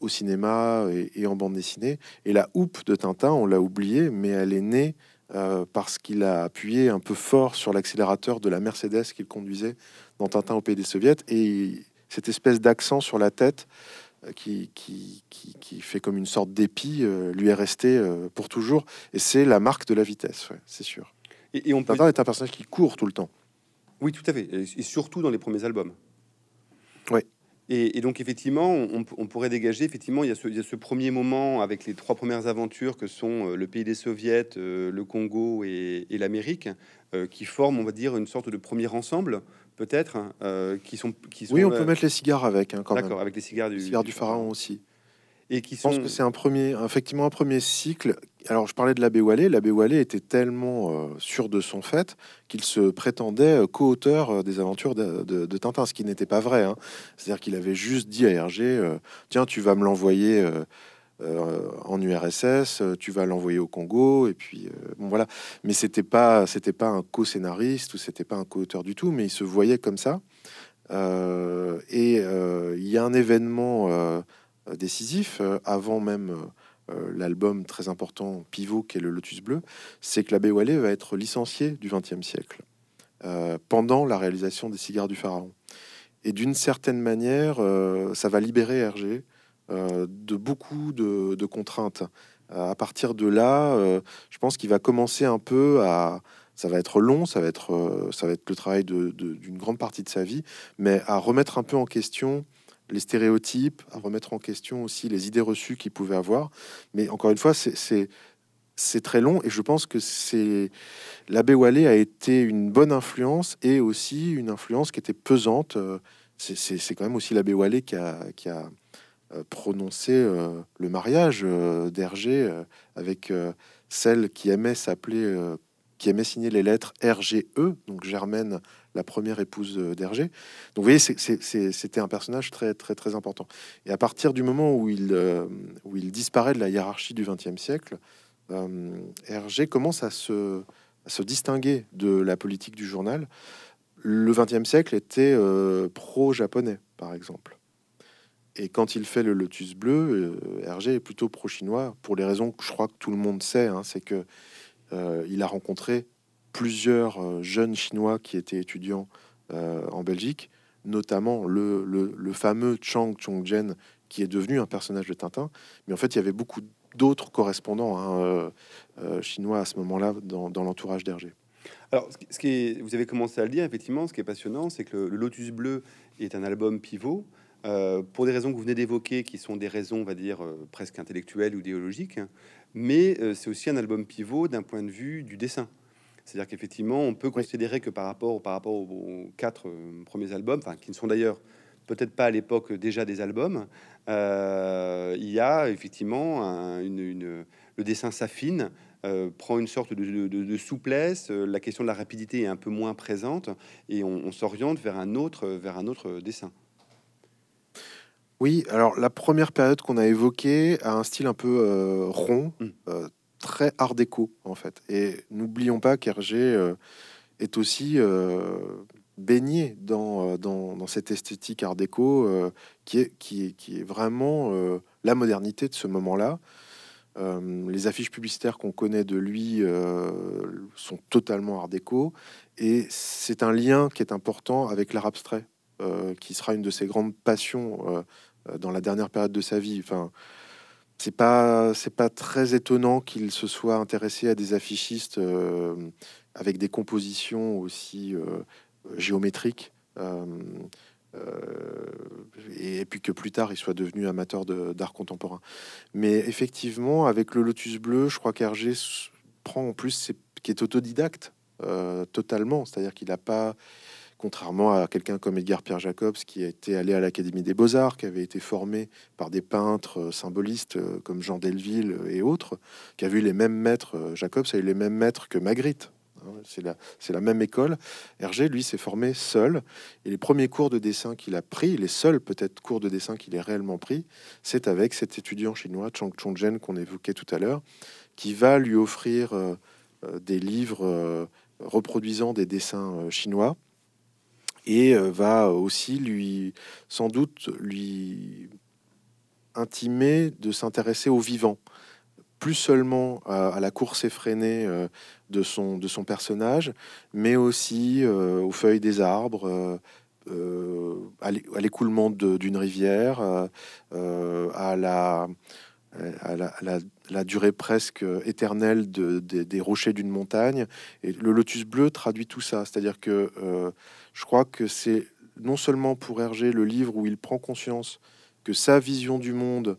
au 0.00 0.08
cinéma 0.08 0.86
et, 1.14 1.26
en 1.26 1.34
bande 1.34 1.54
dessinée. 1.54 1.98
Et 2.26 2.32
la 2.32 2.48
houppe 2.54 2.84
de 2.84 2.94
Tintin, 2.94 3.32
on 3.32 3.46
l'a 3.46 3.60
oublié, 3.60 4.10
mais 4.10 4.28
elle 4.28 4.52
est 4.52 4.60
née 4.60 4.94
parce 5.72 5.96
qu'il 5.96 6.22
a 6.22 6.44
appuyé 6.44 6.90
un 6.90 7.00
peu 7.00 7.14
fort 7.14 7.54
sur 7.54 7.72
l'accélérateur 7.72 8.38
de 8.38 8.50
la 8.50 8.60
Mercedes 8.60 9.04
qu'il 9.04 9.26
conduisait 9.26 9.74
dans 10.18 10.28
Tintin 10.28 10.54
au 10.54 10.60
pays 10.60 10.76
des 10.76 10.84
soviets 10.84 11.16
et 11.28 11.84
cette 12.14 12.28
espèce 12.28 12.60
d'accent 12.60 13.00
sur 13.00 13.18
la 13.18 13.30
tête 13.30 13.66
qui, 14.36 14.70
qui, 14.74 15.22
qui, 15.28 15.80
fait 15.82 16.00
comme 16.00 16.16
une 16.16 16.26
sorte 16.26 16.50
d'épi 16.52 17.04
lui 17.34 17.48
est 17.48 17.54
resté 17.54 18.02
pour 18.34 18.48
toujours 18.48 18.86
et 19.12 19.18
c'est 19.18 19.44
la 19.44 19.60
marque 19.60 19.86
de 19.86 19.92
la 19.92 20.02
vitesse, 20.02 20.48
c'est 20.64 20.84
sûr. 20.84 21.12
Et, 21.52 21.74
on 21.74 21.82
peut... 21.82 21.94
est 21.94 22.18
un 22.18 22.24
personnage 22.24 22.50
qui 22.50 22.62
court 22.62 22.96
tout 22.96 23.06
le 23.06 23.12
temps. 23.12 23.28
Oui, 24.00 24.12
tout 24.12 24.22
à 24.26 24.32
fait, 24.32 24.48
et 24.50 24.82
surtout 24.82 25.20
dans 25.20 25.30
les 25.30 25.38
premiers 25.38 25.64
albums. 25.64 25.92
Oui. 27.10 27.20
Et, 27.70 28.02
donc 28.02 28.20
effectivement, 28.20 28.70
on, 28.72 29.26
pourrait 29.26 29.48
dégager, 29.48 29.84
effectivement, 29.86 30.22
il 30.22 30.28
y, 30.28 30.30
a 30.30 30.34
ce, 30.34 30.62
ce, 30.62 30.76
premier 30.76 31.10
moment 31.10 31.62
avec 31.62 31.86
les 31.86 31.94
trois 31.94 32.14
premières 32.14 32.46
aventures 32.46 32.98
que 32.98 33.06
sont 33.06 33.48
euh, 33.48 33.56
le 33.56 33.66
pays 33.66 33.84
des 33.84 33.94
soviets, 33.94 34.50
euh, 34.58 34.90
le 34.90 35.04
Congo 35.04 35.64
et, 35.64 36.06
l'Amérique, 36.10 36.68
euh, 37.14 37.26
qui 37.26 37.46
forment, 37.46 37.78
on 37.78 37.84
va 37.84 37.92
dire, 37.92 38.18
une 38.18 38.26
sorte 38.26 38.50
de 38.50 38.56
premier 38.58 38.88
ensemble, 38.88 39.40
peut-être, 39.76 40.16
hein, 40.16 40.78
qui, 40.84 40.96
sont, 40.96 41.12
qui 41.30 41.46
Oui, 41.50 41.64
on 41.64 41.70
peut 41.70 41.84
mettre 41.84 42.02
les 42.02 42.08
cigares 42.08 42.44
avec, 42.44 42.74
hein, 42.74 42.82
quand 42.84 42.94
D'accord, 42.94 43.20
avec 43.20 43.34
les 43.34 43.40
cigares 43.40 43.70
du, 43.70 43.80
cigares 43.80 44.04
du 44.04 44.12
pharaon 44.12 44.48
aussi 44.48 44.80
et 45.50 45.60
qui 45.60 45.76
Je 45.76 45.82
pense 45.82 45.98
que 45.98 46.08
c'est 46.08 46.22
un 46.22 46.30
premier, 46.30 46.74
effectivement 46.84 47.26
un 47.26 47.30
premier 47.30 47.60
cycle. 47.60 48.16
Alors, 48.48 48.66
je 48.66 48.74
parlais 48.74 48.94
de 48.94 49.00
l'abbé 49.00 49.20
Wallet. 49.20 49.48
L'abbé 49.48 49.70
Wallet 49.70 50.00
était 50.00 50.20
tellement 50.20 50.90
euh, 50.90 51.08
sûr 51.18 51.48
de 51.48 51.60
son 51.60 51.82
fait 51.82 52.16
qu'il 52.48 52.62
se 52.62 52.90
prétendait 52.90 53.60
euh, 53.60 53.66
co-auteur 53.66 54.30
euh, 54.30 54.42
des 54.42 54.60
aventures 54.60 54.94
de, 54.94 55.56
Tintin, 55.56 55.86
ce 55.86 55.94
qui 55.94 56.04
n'était 56.04 56.26
pas 56.26 56.40
vrai. 56.40 56.64
Hein. 56.64 56.76
C'est-à-dire 57.16 57.40
qu'il 57.40 57.54
avait 57.54 57.74
juste 57.74 58.08
dit 58.08 58.26
à 58.26 58.30
Hergé 58.30 58.96
Tiens, 59.28 59.46
tu 59.46 59.60
vas 59.60 59.74
me 59.74 59.84
l'envoyer 59.84 60.46
en 61.20 62.00
URSS, 62.00 62.82
tu 62.98 63.12
vas 63.12 63.24
l'envoyer 63.24 63.58
au 63.58 63.68
Congo, 63.68 64.26
et 64.26 64.34
puis 64.34 64.68
bon 64.98 65.08
voilà. 65.08 65.26
Mais 65.62 65.72
c'était 65.72 66.02
pas, 66.02 66.46
c'était 66.46 66.72
pas 66.72 66.88
un 66.88 67.02
co-scénariste 67.02 67.94
ou 67.94 67.98
c'était 67.98 68.24
pas 68.24 68.36
un 68.36 68.44
co-auteur 68.44 68.82
du 68.82 68.94
tout, 68.94 69.10
mais 69.12 69.26
il 69.26 69.30
se 69.30 69.44
voyait 69.44 69.78
comme 69.78 69.96
ça. 69.96 70.20
et 70.90 72.16
il 72.16 72.88
y 72.88 72.98
a 72.98 73.04
un 73.04 73.12
événement 73.12 74.22
euh, 74.68 74.76
décisif, 74.76 75.38
euh, 75.40 75.58
avant 75.64 76.00
même 76.00 76.34
euh, 76.90 77.12
l'album 77.14 77.64
très 77.64 77.88
important 77.88 78.44
Pivot, 78.50 78.82
qui 78.82 78.98
est 78.98 79.00
le 79.00 79.10
Lotus 79.10 79.40
Bleu, 79.40 79.60
c'est 80.00 80.24
que 80.24 80.32
l'abbé 80.32 80.50
Wallet 80.50 80.76
va 80.76 80.90
être 80.90 81.16
licencié 81.16 81.72
du 81.72 81.88
XXe 81.88 82.26
siècle 82.26 82.62
pendant 83.70 84.04
la 84.04 84.18
réalisation 84.18 84.68
des 84.68 84.76
cigares 84.76 85.08
du 85.08 85.16
pharaon. 85.16 85.50
Et 86.24 86.32
d'une 86.34 86.52
certaine 86.52 87.00
manière, 87.00 87.56
ça 88.12 88.28
va 88.28 88.38
libérer 88.38 88.80
Hergé 88.80 89.24
de 89.68 90.36
beaucoup 90.36 90.92
de, 90.92 91.46
contraintes. 91.46 92.02
à 92.50 92.74
partir 92.74 93.14
de 93.14 93.26
là, 93.26 93.76
je 94.30 94.38
pense 94.38 94.56
qu'il 94.56 94.70
va 94.70 94.78
commencer 94.78 95.24
un 95.24 95.38
peu 95.38 95.82
à, 95.82 96.20
ça 96.54 96.68
va 96.68 96.78
être 96.78 97.00
long, 97.00 97.26
ça 97.26 97.40
va 97.40 97.46
être, 97.48 98.10
ça 98.12 98.26
va 98.26 98.34
être 98.34 98.48
le 98.48 98.56
travail 98.56 98.84
d'une 98.84 99.58
grande 99.58 99.78
partie 99.78 100.02
de 100.02 100.08
sa 100.08 100.24
vie, 100.24 100.42
mais 100.78 101.02
à 101.06 101.18
remettre 101.18 101.58
un 101.58 101.62
peu 101.62 101.76
en 101.76 101.84
question 101.84 102.44
les 102.90 103.00
stéréotypes, 103.00 103.82
à 103.90 103.98
remettre 103.98 104.32
en 104.32 104.38
question 104.38 104.84
aussi 104.84 105.08
les 105.08 105.26
idées 105.26 105.40
reçues 105.40 105.76
qu'il 105.76 105.90
pouvait 105.90 106.16
avoir. 106.16 106.50
Mais 106.92 107.08
encore 107.08 107.30
une 107.30 107.38
fois, 107.38 107.54
c'est 107.54 109.00
très 109.02 109.20
long 109.20 109.40
et 109.42 109.50
je 109.50 109.62
pense 109.62 109.86
que 109.86 109.98
c'est 109.98 110.70
l'abbé 111.28 111.54
Wallet 111.54 111.86
a 111.86 111.94
été 111.94 112.42
une 112.42 112.70
bonne 112.70 112.92
influence 112.92 113.56
et 113.62 113.80
aussi 113.80 114.32
une 114.32 114.50
influence 114.50 114.90
qui 114.90 115.00
était 115.00 115.12
pesante. 115.12 115.76
Euh, 115.76 115.98
c'est 116.36 116.94
quand 116.94 117.04
même 117.04 117.16
aussi 117.16 117.32
l'abbé 117.32 117.54
Wallet 117.54 117.82
qui 117.82 117.96
a 117.96 118.70
euh, 119.34 119.42
prononcé 119.50 120.12
euh, 120.12 120.60
le 120.78 120.88
mariage 120.88 121.44
d'Hergé 121.44 122.50
avec 122.96 123.32
celle 123.88 124.30
qui 124.30 124.50
aimait 124.50 124.74
s'appeler, 124.74 125.36
qui 125.98 126.10
aimait 126.10 126.24
signer 126.24 126.50
les 126.50 126.62
lettres 126.62 126.94
RGE, 127.02 127.44
donc 127.86 128.04
Germaine 128.04 128.60
la 128.94 129.04
première 129.04 129.40
épouse 129.40 129.76
d'Hergé. 129.76 130.24
Donc 130.74 130.76
vous 130.76 130.82
voyez, 130.84 130.98
c'était 130.98 132.00
un 132.00 132.08
personnage 132.08 132.50
très 132.50 132.74
très 132.74 132.94
très 132.94 133.14
important. 133.14 133.46
Et 133.86 133.90
à 133.90 133.98
partir 133.98 134.32
du 134.32 134.42
moment 134.42 134.74
où 134.74 134.88
il, 134.88 135.12
euh, 135.12 135.46
où 135.84 135.96
il 135.96 136.10
disparaît 136.12 136.54
de 136.54 136.60
la 136.60 136.68
hiérarchie 136.68 137.14
du 137.14 137.24
XXe 137.24 137.60
siècle, 137.60 137.98
euh, 138.50 138.96
Hergé 139.26 139.66
commence 139.66 140.02
à 140.02 140.10
se, 140.10 140.62
se 141.06 141.22
distinguer 141.22 141.86
de 141.92 142.20
la 142.20 142.36
politique 142.36 142.76
du 142.76 142.86
journal. 142.86 143.28
Le 144.02 144.32
XXe 144.32 144.68
siècle 144.68 144.94
était 144.94 145.34
euh, 145.36 145.88
pro-japonais, 145.88 146.78
par 146.96 147.14
exemple. 147.14 147.58
Et 148.56 148.68
quand 148.68 148.94
il 148.94 149.04
fait 149.04 149.22
le 149.22 149.32
Lotus 149.32 149.74
bleu, 149.74 150.38
Hergé 150.62 150.94
est 150.94 151.00
plutôt 151.00 151.28
pro-chinois 151.28 151.96
pour 152.02 152.14
les 152.14 152.24
raisons 152.24 152.52
que 152.52 152.64
je 152.64 152.70
crois 152.70 152.86
que 152.86 152.94
tout 152.98 153.10
le 153.10 153.16
monde 153.16 153.42
sait. 153.42 153.66
Hein, 153.66 153.82
c'est 153.82 154.00
que 154.00 154.24
il 154.92 155.42
a 155.42 155.46
rencontré 155.46 156.06
plusieurs 156.54 157.22
euh, 157.22 157.42
jeunes 157.42 157.74
Chinois 157.74 158.18
qui 158.18 158.38
étaient 158.38 158.58
étudiants 158.58 159.08
euh, 159.52 159.86
en 159.88 160.02
Belgique, 160.02 160.50
notamment 160.86 161.44
le, 161.46 161.84
le, 161.84 162.32
fameux 162.32 162.78
Chang 162.80 163.14
Chongzhen, 163.18 163.74
qui 164.08 164.22
est 164.22 164.28
devenu 164.28 164.60
un 164.60 164.66
personnage 164.66 165.06
de 165.06 165.14
Tintin. 165.14 165.50
Mais 165.86 165.92
en 165.92 165.96
fait, 165.98 166.14
il 166.14 166.16
y 166.16 166.18
avait 166.20 166.32
beaucoup 166.32 166.60
d'autres 166.94 167.30
correspondants 167.30 167.98
hein, 167.98 168.52
euh, 168.98 169.20
chinois 169.20 169.58
à 169.58 169.64
ce 169.64 169.76
moment-là 169.78 170.14
dans, 170.22 170.48
l'entourage 170.62 171.04
d'Hergé. 171.04 171.32
Alors, 171.90 172.08
ce 172.30 172.38
qui 172.38 172.48
est, 172.48 172.80
vous 172.80 172.94
avez 172.94 173.06
commencé 173.06 173.40
à 173.40 173.44
le 173.44 173.50
dire, 173.50 173.64
effectivement, 173.64 174.06
ce 174.06 174.12
qui 174.12 174.20
est 174.20 174.24
passionnant, 174.24 174.70
c'est 174.70 174.84
que 174.84 174.96
le, 174.96 175.16
Lotus 175.16 175.50
Bleu 175.50 175.82
est 176.20 176.34
un 176.34 176.44
album 176.44 176.80
pivot. 176.80 177.26
Pour 178.12 178.26
des 178.26 178.32
raisons 178.32 178.50
que 178.50 178.56
vous 178.56 178.62
venez 178.62 178.74
d'évoquer, 178.74 179.22
qui 179.22 179.38
sont 179.38 179.56
des 179.56 179.68
raisons, 179.68 180.02
on 180.02 180.04
va 180.04 180.14
dire, 180.14 180.38
presque 180.70 180.98
intellectuelles 180.98 181.56
ou 181.56 181.60
idéologiques, 181.60 182.20
mais 182.74 183.16
c'est 183.34 183.48
aussi 183.48 183.70
un 183.70 183.76
album 183.76 184.04
pivot 184.04 184.48
d'un 184.48 184.62
point 184.62 184.82
de 184.82 184.90
vue 184.90 185.22
du 185.22 185.36
dessin. 185.36 185.68
C'est-à-dire 186.24 186.48
qu'effectivement, 186.48 187.00
on 187.00 187.14
peut 187.14 187.30
considérer 187.30 187.80
que 187.80 187.90
par 187.90 188.06
rapport, 188.06 188.40
par 188.40 188.54
rapport 188.54 188.72
aux 188.72 189.30
quatre 189.36 189.68
euh, 189.68 190.02
premiers 190.04 190.32
albums, 190.32 190.60
enfin, 190.64 190.76
qui 190.76 190.90
ne 190.90 190.94
sont 190.94 191.06
d'ailleurs 191.06 191.40
peut-être 191.86 192.12
pas 192.12 192.26
à 192.26 192.30
l'époque 192.30 192.72
déjà 192.72 193.04
des 193.04 193.20
albums, 193.20 193.66
euh, 194.08 195.14
il 195.18 195.30
y 195.30 195.38
a 195.38 195.68
effectivement 195.68 196.42
une, 196.80 197.44
le 197.76 197.84
dessin 197.84 198.10
s'affine, 198.10 198.70
euh, 199.04 199.28
prend 199.36 199.58
une 199.58 199.66
sorte 199.66 199.92
de, 199.92 200.56
souplesse, 200.56 201.28
la 201.28 201.60
question 201.60 201.84
de 201.84 201.88
la 201.88 201.94
rapidité 201.94 202.42
est 202.42 202.46
un 202.46 202.56
peu 202.56 202.70
moins 202.70 202.94
présente 202.94 203.50
et 203.90 204.02
on, 204.02 204.32
s'oriente 204.32 204.78
vers 204.78 204.98
un 204.98 205.14
autre, 205.14 205.46
vers 205.46 205.76
un 205.76 205.86
autre 205.86 206.20
dessin. 206.20 206.52
Oui, 208.44 208.62
alors 208.68 209.00
la 209.00 209.08
première 209.08 209.52
période 209.52 209.80
qu'on 209.80 209.96
a 209.96 210.06
évoquée 210.06 210.76
a 210.82 210.92
un 210.92 211.02
style 211.02 211.26
un 211.26 211.32
peu 211.32 212.10
rond, 212.10 212.52
mmh 212.60 213.06
très 213.38 213.72
art 213.78 213.94
déco 213.94 214.30
en 214.44 214.54
fait. 214.54 214.82
Et 214.90 215.16
n'oublions 215.30 215.80
pas 215.80 215.96
qu'Hergé 215.96 216.36
euh, 216.36 216.74
est 217.40 217.56
aussi 217.56 217.98
euh, 217.98 218.58
baigné 219.18 219.78
dans, 219.80 220.28
euh, 220.28 220.36
dans, 220.36 220.76
dans, 220.76 220.86
cette 220.86 221.10
esthétique 221.10 221.62
art 221.62 221.74
déco 221.74 222.28
qui, 222.84 222.98
est, 222.98 223.12
qui, 223.18 223.46
est, 223.46 223.52
qui 223.52 223.80
est 223.80 223.82
vraiment 223.82 224.52
la 225.04 225.14
modernité 225.14 225.68
de 225.68 225.74
ce 225.74 225.86
moment-là. 225.86 226.38
les 227.16 227.86
affiches 227.86 228.10
publicitaires 228.10 228.58
qu'on 228.58 228.72
connaît 228.72 229.04
de 229.04 229.16
lui 229.16 229.62
sont 230.74 230.98
totalement 231.08 231.60
art 231.60 231.68
déco 231.68 232.12
et 232.58 232.86
c'est 232.90 233.42
un 233.42 233.52
lien 233.52 233.88
qui 233.88 234.02
est 234.02 234.12
important 234.12 234.68
avec 234.68 234.92
l'art 234.92 235.06
abstrait, 235.06 235.46
qui 236.20 236.34
sera 236.34 236.54
une 236.54 236.62
de 236.62 236.70
ses 236.70 236.86
grandes 236.86 237.14
passions 237.14 238.04
dans 238.58 238.70
la 238.70 238.80
dernière 238.80 239.10
période 239.10 239.32
de 239.32 239.40
sa 239.40 239.58
vie. 239.58 239.80
Enfin, 239.82 240.10
c'est 240.98 241.14
pas 241.14 241.74
c'est 241.74 241.94
pas 241.94 242.08
très 242.08 242.54
étonnant 242.54 243.00
qu'il 243.00 243.30
se 243.30 243.46
soit 243.46 243.76
intéressé 243.76 244.28
à 244.28 244.34
des 244.34 244.54
affichistes 244.54 245.18
euh, 245.18 245.76
avec 246.34 246.58
des 246.58 246.68
compositions 246.68 247.58
aussi 247.58 248.14
euh, 248.14 248.42
géométriques 248.96 249.72
euh, 249.98 250.24
et, 252.58 252.84
puis 252.86 253.00
que 253.00 253.12
plus 253.12 253.30
tard 253.30 253.52
il 253.52 253.56
soit 253.56 253.74
devenu 253.74 254.08
amateur 254.08 254.44
d'art 254.44 254.92
contemporain. 254.92 255.40
Mais 255.92 256.14
effectivement, 256.14 257.06
avec 257.06 257.36
le 257.36 257.42
Lotus 257.42 257.78
bleu, 257.78 258.08
je 258.08 258.18
crois 258.18 258.32
qu'Hergé 258.32 258.72
prend 259.44 259.68
en 259.68 259.72
plus 259.72 260.10
qui 260.42 260.50
est 260.50 260.62
autodidacte 260.62 261.32
totalement, 262.12 262.64
c'est-à-dire 262.64 262.92
qu'il 262.94 263.08
n'a 263.08 263.16
pas 263.16 263.54
contrairement 264.24 264.72
à 264.72 264.86
quelqu'un 264.86 265.18
comme 265.18 265.36
Edgar 265.36 265.62
Pierre 265.62 265.80
Jacobs 265.80 266.16
qui 266.16 266.44
a 266.44 266.48
été 266.48 266.76
allé 266.76 266.94
à 266.94 267.00
l'Académie 267.00 267.42
des 267.42 267.52
Beaux-Arts, 267.52 267.98
qui 267.98 268.06
avait 268.06 268.22
été 268.22 268.40
formé 268.40 268.88
par 269.18 269.28
des 269.28 269.42
peintres 269.42 270.00
euh, 270.00 270.12
symbolistes 270.12 270.76
euh, 270.76 270.98
comme 271.00 271.22
Jean 271.22 271.38
Delville 271.38 271.98
et 272.08 272.22
autres, 272.22 272.58
qui 272.96 273.04
a 273.04 273.08
vu 273.08 273.20
les 273.20 273.34
mêmes 273.34 273.52
maîtres. 273.52 273.98
Euh, 273.98 274.14
Jacobs 274.14 274.46
a 274.54 274.56
eu 274.56 274.62
les 274.62 274.72
mêmes 274.72 274.94
maîtres 274.94 275.28
que 275.28 275.36
Magritte. 275.36 275.92
Hein, 276.22 276.30
c'est 276.42 276.62
la, 276.62 276.78
c'est 276.98 277.12
la 277.12 277.20
même 277.20 277.42
école. 277.42 277.76
Hergé, 278.18 278.48
lui, 278.48 278.62
s'est 278.62 278.78
formé 278.78 279.12
seul. 279.12 279.60
Et 280.06 280.10
les 280.10 280.16
premiers 280.16 280.48
cours 280.48 280.70
de 280.70 280.78
dessin 280.78 281.16
qu'il 281.16 281.36
a 281.36 281.42
pris, 281.42 281.76
les 281.76 281.86
seuls 281.86 282.18
peut-être 282.18 282.62
cours 282.62 282.80
de 282.80 282.88
dessin 282.88 283.18
qu'il 283.18 283.34
ait 283.34 283.42
réellement 283.42 283.76
pris, 283.76 284.06
c'est 284.42 284.68
avec 284.68 284.94
cet 284.94 285.18
étudiant 285.18 285.54
chinois, 285.54 285.90
Chang 285.94 286.12
Chongzhen, 286.18 286.60
qu'on 286.60 286.76
évoquait 286.76 287.12
tout 287.12 287.26
à 287.30 287.38
l'heure, 287.38 287.60
qui 288.16 288.32
va 288.32 288.58
lui 288.58 288.74
offrir 288.74 289.34
des 290.22 290.40
livres 290.40 291.28
reproduisant 291.60 292.32
des 292.32 292.46
dessins 292.46 293.10
chinois 293.10 293.58
et 294.66 294.94
euh, 294.94 295.10
va 295.10 295.50
aussi 295.50 295.98
lui, 295.98 296.54
sans 296.88 297.08
doute, 297.08 297.48
lui 297.60 298.48
intimer 299.54 300.32
de 300.38 300.52
s'intéresser 300.52 301.10
au 301.10 301.18
vivant, 301.18 301.58
plus 302.38 302.54
seulement 302.54 303.20
à, 303.26 303.60
la 303.60 303.70
course 303.70 304.04
effrénée 304.04 304.66
euh, 304.66 304.88
de 305.30 305.42
son, 305.42 305.78
de 305.78 305.88
son 305.88 306.04
personnage, 306.04 306.72
mais 307.12 307.36
aussi 307.36 308.04
aux 308.04 308.52
feuilles 308.52 308.80
des 308.80 309.00
arbres, 309.00 309.80
à 310.28 311.60
l'écoulement 311.60 312.10
d'une 312.10 312.56
rivière, 312.56 313.20
à 313.20 314.76
la, 314.76 315.28
à 316.20 316.36
la, 316.36 316.78
la, 317.10 317.24
durée 317.24 317.52
presque 317.52 318.04
éternelle 318.24 318.90
de, 318.90 319.18
des 319.20 319.60
rochers 319.60 319.92
d'une 319.92 320.10
montagne. 320.10 320.66
Et 321.02 321.12
le 321.12 321.32
lotus 321.32 321.64
bleu 321.64 321.90
traduit 321.90 322.26
tout 322.26 322.42
ça. 322.42 322.64
C'est-à-dire 322.64 323.00
que 323.00 323.32
je 324.14 324.24
crois 324.24 324.46
que 324.46 324.66
c'est 324.66 325.08
non 325.36 325.56
seulement 325.56 325.96
pour 325.96 326.22
Hergé 326.22 326.52
le 326.52 326.64
livre 326.64 326.96
où 326.96 327.04
il 327.04 327.18
prend 327.18 327.38
conscience 327.38 328.00
que 328.44 328.52
sa 328.52 328.78
vision 328.78 329.18
du 329.18 329.32
monde 329.32 329.76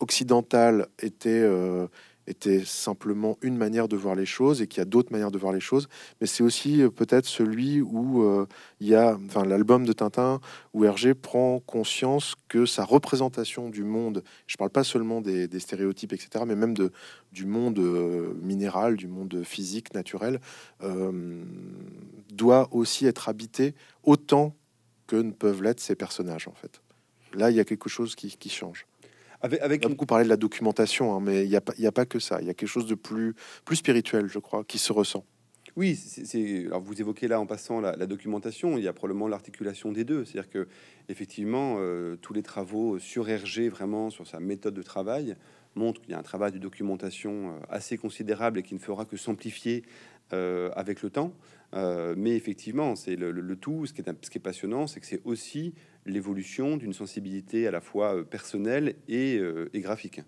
occidental 0.00 0.88
était, 0.98 1.28
euh, 1.28 1.86
était 2.26 2.64
simplement 2.64 3.38
une 3.42 3.56
manière 3.56 3.88
de 3.88 3.96
voir 3.96 4.14
les 4.14 4.26
choses 4.26 4.62
et 4.62 4.66
qu'il 4.66 4.78
y 4.78 4.82
a 4.82 4.86
d'autres 4.86 5.12
manières 5.12 5.30
de 5.30 5.38
voir 5.38 5.52
les 5.52 5.60
choses, 5.60 5.88
mais 6.20 6.26
c'est 6.26 6.42
aussi 6.42 6.82
euh, 6.82 6.90
peut-être 6.90 7.26
celui 7.26 7.80
où 7.80 8.22
euh, 8.22 8.46
il 8.80 8.88
y 8.88 8.94
a, 8.94 9.18
enfin 9.26 9.44
l'album 9.44 9.84
de 9.84 9.92
Tintin 9.92 10.40
où 10.72 10.84
Hergé 10.84 11.14
prend 11.14 11.60
conscience 11.60 12.34
que 12.48 12.66
sa 12.66 12.84
représentation 12.84 13.68
du 13.68 13.84
monde, 13.84 14.22
je 14.46 14.56
parle 14.56 14.70
pas 14.70 14.84
seulement 14.84 15.20
des, 15.20 15.48
stéréotypes, 15.60 16.12
etc., 16.12 16.44
mais 16.46 16.56
même 16.56 16.74
de, 16.74 16.92
du 17.32 17.46
monde 17.46 17.78
minéral, 18.40 18.96
du 18.96 19.08
monde 19.08 19.42
physique, 19.44 19.94
naturel, 19.94 20.40
doit 22.32 22.68
aussi 22.70 23.06
être 23.06 23.28
habité 23.28 23.74
autant 24.02 24.56
que 25.06 25.16
ne 25.16 25.32
peuvent 25.32 25.62
l'être 25.62 25.80
ces 25.80 25.94
personnages 25.94 26.48
en 26.48 26.54
fait. 26.54 26.80
Là, 27.34 27.50
il 27.50 27.56
y 27.56 27.60
a 27.60 27.64
quelque 27.64 27.88
chose 27.88 28.14
qui 28.14 28.48
change. 28.48 28.86
Avec, 29.42 29.60
avec... 29.60 29.82
On 29.84 29.86
a 29.86 29.90
beaucoup 29.90 30.06
parlé 30.06 30.24
de 30.24 30.28
la 30.28 30.36
documentation, 30.36 31.14
hein, 31.14 31.20
mais 31.22 31.44
il 31.44 31.48
n'y 31.48 31.56
a, 31.56 31.60
pas, 31.60 31.72
a 31.82 31.92
pas 31.92 32.06
que 32.06 32.18
ça. 32.18 32.40
Il 32.40 32.46
y 32.46 32.50
a 32.50 32.54
quelque 32.54 32.68
chose 32.68 32.86
de 32.86 32.94
plus, 32.94 33.34
plus 33.64 33.76
spirituel, 33.76 34.28
je 34.28 34.38
crois, 34.38 34.64
qui 34.64 34.78
se 34.78 34.92
ressent. 34.92 35.24
Oui, 35.76 35.94
c'est. 35.96 36.66
Alors 36.66 36.80
vous 36.80 37.00
évoquez 37.00 37.28
là 37.28 37.40
en 37.40 37.46
passant 37.46 37.80
la, 37.80 38.06
documentation. 38.06 38.76
Il 38.76 38.84
y 38.84 38.88
a 38.88 38.92
probablement 38.92 39.28
l'articulation 39.28 39.92
des 39.92 40.04
deux. 40.04 40.24
C'est-à-dire 40.24 40.50
que 40.50 40.68
effectivement, 41.08 41.76
euh, 41.78 42.16
tous 42.16 42.32
les 42.32 42.42
travaux 42.42 42.98
sur 42.98 43.28
Hergé, 43.28 43.68
vraiment 43.68 44.10
sur 44.10 44.26
sa 44.26 44.40
méthode 44.40 44.74
de 44.74 44.82
travail, 44.82 45.36
montrent 45.74 46.00
qu'il 46.00 46.10
y 46.10 46.14
a 46.14 46.18
un 46.18 46.24
travail 46.24 46.52
de 46.52 46.58
documentation 46.58 47.50
euh, 47.50 47.60
assez 47.68 47.96
considérable 47.98 48.58
et 48.58 48.62
qui 48.62 48.74
ne 48.74 48.80
fera 48.80 49.04
que 49.04 49.16
s'amplifier 49.16 49.84
euh, 50.32 50.70
avec 50.74 51.02
le 51.02 51.10
temps. 51.10 51.32
mais 51.72 52.34
effectivement, 52.36 52.96
c'est 52.96 53.16
le, 53.16 53.30
le, 53.30 53.56
tout. 53.56 53.86
Ce 53.86 53.92
qui 53.92 54.00
est, 54.00 54.10
ce 54.22 54.30
qui 54.30 54.38
est 54.38 54.40
passionnant, 54.40 54.86
c'est 54.86 55.00
que 55.00 55.06
c'est 55.06 55.22
aussi 55.24 55.74
l'évolution 56.06 56.76
d'une 56.76 56.92
sensibilité 56.92 57.66
à 57.66 57.70
la 57.70 57.80
fois 57.80 58.16
euh, 58.16 58.24
personnelle 58.24 58.96
euh, 59.10 59.68
et, 59.72 59.80
graphique. 59.80 60.20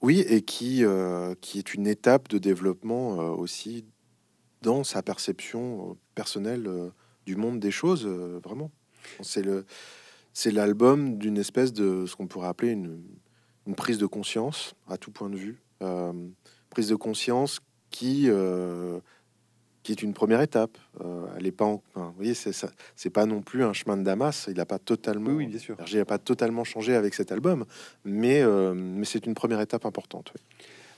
Oui, 0.00 0.20
et 0.20 0.42
qui, 0.42 0.84
euh, 0.84 1.34
qui 1.40 1.58
est 1.58 1.74
une 1.74 1.86
étape 1.86 2.28
de 2.28 2.38
développement 2.38 3.18
aussi 3.34 3.84
dans 4.62 4.84
sa 4.84 5.02
perception 5.02 5.96
personnelle 6.14 6.68
du 7.24 7.36
monde 7.36 7.60
des 7.60 7.70
choses, 7.70 8.06
vraiment. 8.06 8.70
C'est 9.20 10.50
l'album 10.50 11.18
d'une 11.18 11.38
espèce 11.38 11.72
de 11.72 12.06
ce 12.06 12.16
qu'on 12.16 12.26
pourrait 12.26 12.48
appeler 12.48 12.72
une, 12.72 13.02
une, 13.66 13.74
prise 13.76 13.98
de 13.98 14.06
conscience 14.06 14.74
à 14.88 14.98
tout 14.98 15.12
point 15.12 15.30
de 15.30 15.36
vue, 15.36 15.62
prise 16.70 16.88
de 16.88 16.96
conscience 16.96 17.60
qui 17.90 18.28
qui 19.82 19.92
est 19.92 20.02
une 20.02 20.12
première 20.12 20.40
étape. 20.40 20.78
Euh, 21.00 21.26
elle 21.36 21.46
est 21.46 21.52
pas, 21.52 21.64
en, 21.64 21.82
vous 21.94 22.12
voyez, 22.16 22.34
c'est 22.34 22.52
ça, 22.52 22.70
c'est 22.96 23.10
pas 23.10 23.26
non 23.26 23.42
plus 23.42 23.64
un 23.64 23.72
chemin 23.72 23.96
de 23.96 24.02
Damas. 24.02 24.46
Il 24.48 24.56
n'a 24.56 24.66
pas 24.66 24.78
totalement, 24.78 25.30
oui, 25.30 25.46
bien 25.46 25.58
sûr, 25.58 25.76
j'ai 25.86 26.04
pas 26.04 26.18
totalement 26.18 26.64
changé 26.64 26.94
avec 26.94 27.14
cet 27.14 27.32
album, 27.32 27.64
mais 28.04 28.42
euh, 28.42 28.74
mais 28.74 29.04
c'est 29.04 29.26
une 29.26 29.34
première 29.34 29.60
étape 29.60 29.86
importante. 29.86 30.32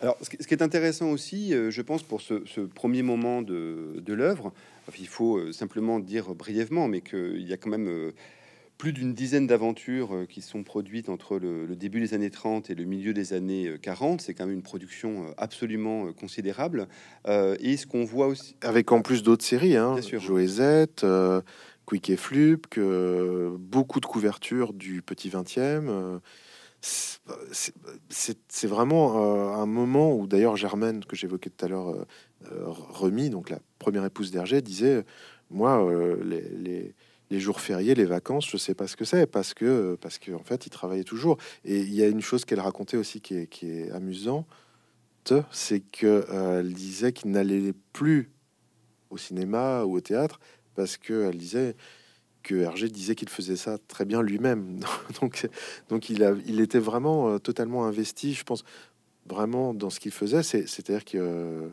Alors, 0.00 0.18
ce 0.20 0.28
qui 0.28 0.54
est 0.54 0.62
intéressant 0.62 1.10
aussi, 1.10 1.54
euh, 1.54 1.70
je 1.70 1.80
pense, 1.80 2.02
pour 2.02 2.20
ce, 2.20 2.60
premier 2.60 3.02
moment 3.02 3.42
de, 3.42 4.02
de 4.04 4.12
l'œuvre, 4.12 4.52
il 4.98 5.06
faut 5.06 5.52
simplement 5.52 5.98
dire 5.98 6.34
brièvement, 6.34 6.88
mais 6.88 7.00
qu'il 7.00 7.46
y 7.48 7.52
a 7.52 7.56
quand 7.56 7.70
même 7.70 8.12
plus 8.78 8.92
d'une 8.92 9.14
dizaine 9.14 9.46
d'aventures 9.46 10.14
euh, 10.14 10.26
qui 10.26 10.42
sont 10.42 10.62
produites 10.62 11.08
entre 11.08 11.38
le, 11.38 11.74
début 11.76 12.00
des 12.00 12.14
années 12.14 12.30
30 12.30 12.70
et 12.70 12.74
le 12.74 12.84
milieu 12.84 13.14
des 13.14 13.32
années 13.32 13.74
40. 13.80 14.20
Euh, 14.20 14.24
C'est 14.24 14.34
quand 14.34 14.46
même 14.46 14.54
une 14.54 14.62
production 14.62 15.24
euh, 15.24 15.30
absolument 15.36 16.12
considérable. 16.12 16.88
et 17.26 17.76
ce 17.76 17.86
qu'on 17.86 18.04
voit 18.04 18.26
aussi... 18.26 18.56
Avec 18.62 18.92
en 18.92 19.02
plus 19.02 19.22
d'autres 19.22 19.44
séries, 19.44 19.76
hein, 19.76 19.96
Joëzette, 20.00 21.06
Quick 21.86 22.10
et 22.10 22.16
Flup, 22.16 22.66
que 22.68 23.54
beaucoup 23.58 24.00
de 24.00 24.06
couvertures 24.06 24.72
du 24.72 25.02
petit 25.02 25.28
20e. 25.28 26.20
C'est 26.80 28.66
vraiment 28.66 29.54
un 29.54 29.66
moment 29.66 30.14
où 30.14 30.26
d'ailleurs 30.26 30.56
Germaine, 30.56 31.04
que 31.04 31.16
j'évoquais 31.16 31.50
tout 31.50 31.64
à 31.64 31.68
l'heure, 31.68 32.06
remis, 32.50 33.30
donc 33.30 33.50
la 33.50 33.58
première 33.78 34.04
épouse 34.04 34.30
d'Hergé, 34.30 34.60
disait, 34.62 35.04
moi, 35.50 35.90
les 36.22 36.42
les 36.42 36.94
jours 37.40 37.60
fériés, 37.60 37.94
les 37.94 38.04
vacances, 38.04 38.48
je 38.50 38.56
sais 38.56 38.74
pas 38.74 38.86
ce 38.86 38.96
que 38.96 39.04
c'est 39.04 39.26
parce 39.26 39.54
que 39.54 39.96
parce 40.00 40.18
qu'en 40.18 40.34
en 40.34 40.44
fait, 40.44 40.66
il 40.66 40.70
travaillait 40.70 41.04
toujours. 41.04 41.38
Et 41.64 41.80
il 41.80 41.94
y 41.94 42.02
a 42.02 42.08
une 42.08 42.20
chose 42.20 42.44
qu'elle 42.44 42.60
racontait 42.60 42.96
aussi 42.96 43.20
qui 43.20 43.36
est, 43.36 43.46
qui 43.46 43.70
est 43.70 43.90
amusante, 43.90 44.46
c'est 45.50 45.80
que 45.80 46.26
euh, 46.30 46.62
disait 46.62 47.12
qu'il 47.12 47.30
n'allait 47.30 47.72
plus 47.92 48.30
au 49.10 49.16
cinéma 49.16 49.84
ou 49.84 49.96
au 49.96 50.00
théâtre 50.00 50.40
parce 50.74 50.96
que 50.96 51.28
elle 51.28 51.38
disait 51.38 51.76
que 52.42 52.56
Hergé 52.56 52.88
disait 52.88 53.14
qu'il 53.14 53.28
faisait 53.28 53.56
ça 53.56 53.78
très 53.88 54.04
bien 54.04 54.22
lui-même. 54.22 54.80
donc 55.20 55.48
donc 55.88 56.10
il 56.10 56.24
a 56.24 56.34
il 56.46 56.60
était 56.60 56.78
vraiment 56.78 57.30
euh, 57.30 57.38
totalement 57.38 57.86
investi, 57.86 58.34
je 58.34 58.44
pense 58.44 58.64
vraiment 59.26 59.72
dans 59.72 59.90
ce 59.90 60.00
qu'il 60.00 60.12
faisait. 60.12 60.42
C'est-à-dire 60.42 61.04
que 61.04 61.18
euh, 61.18 61.68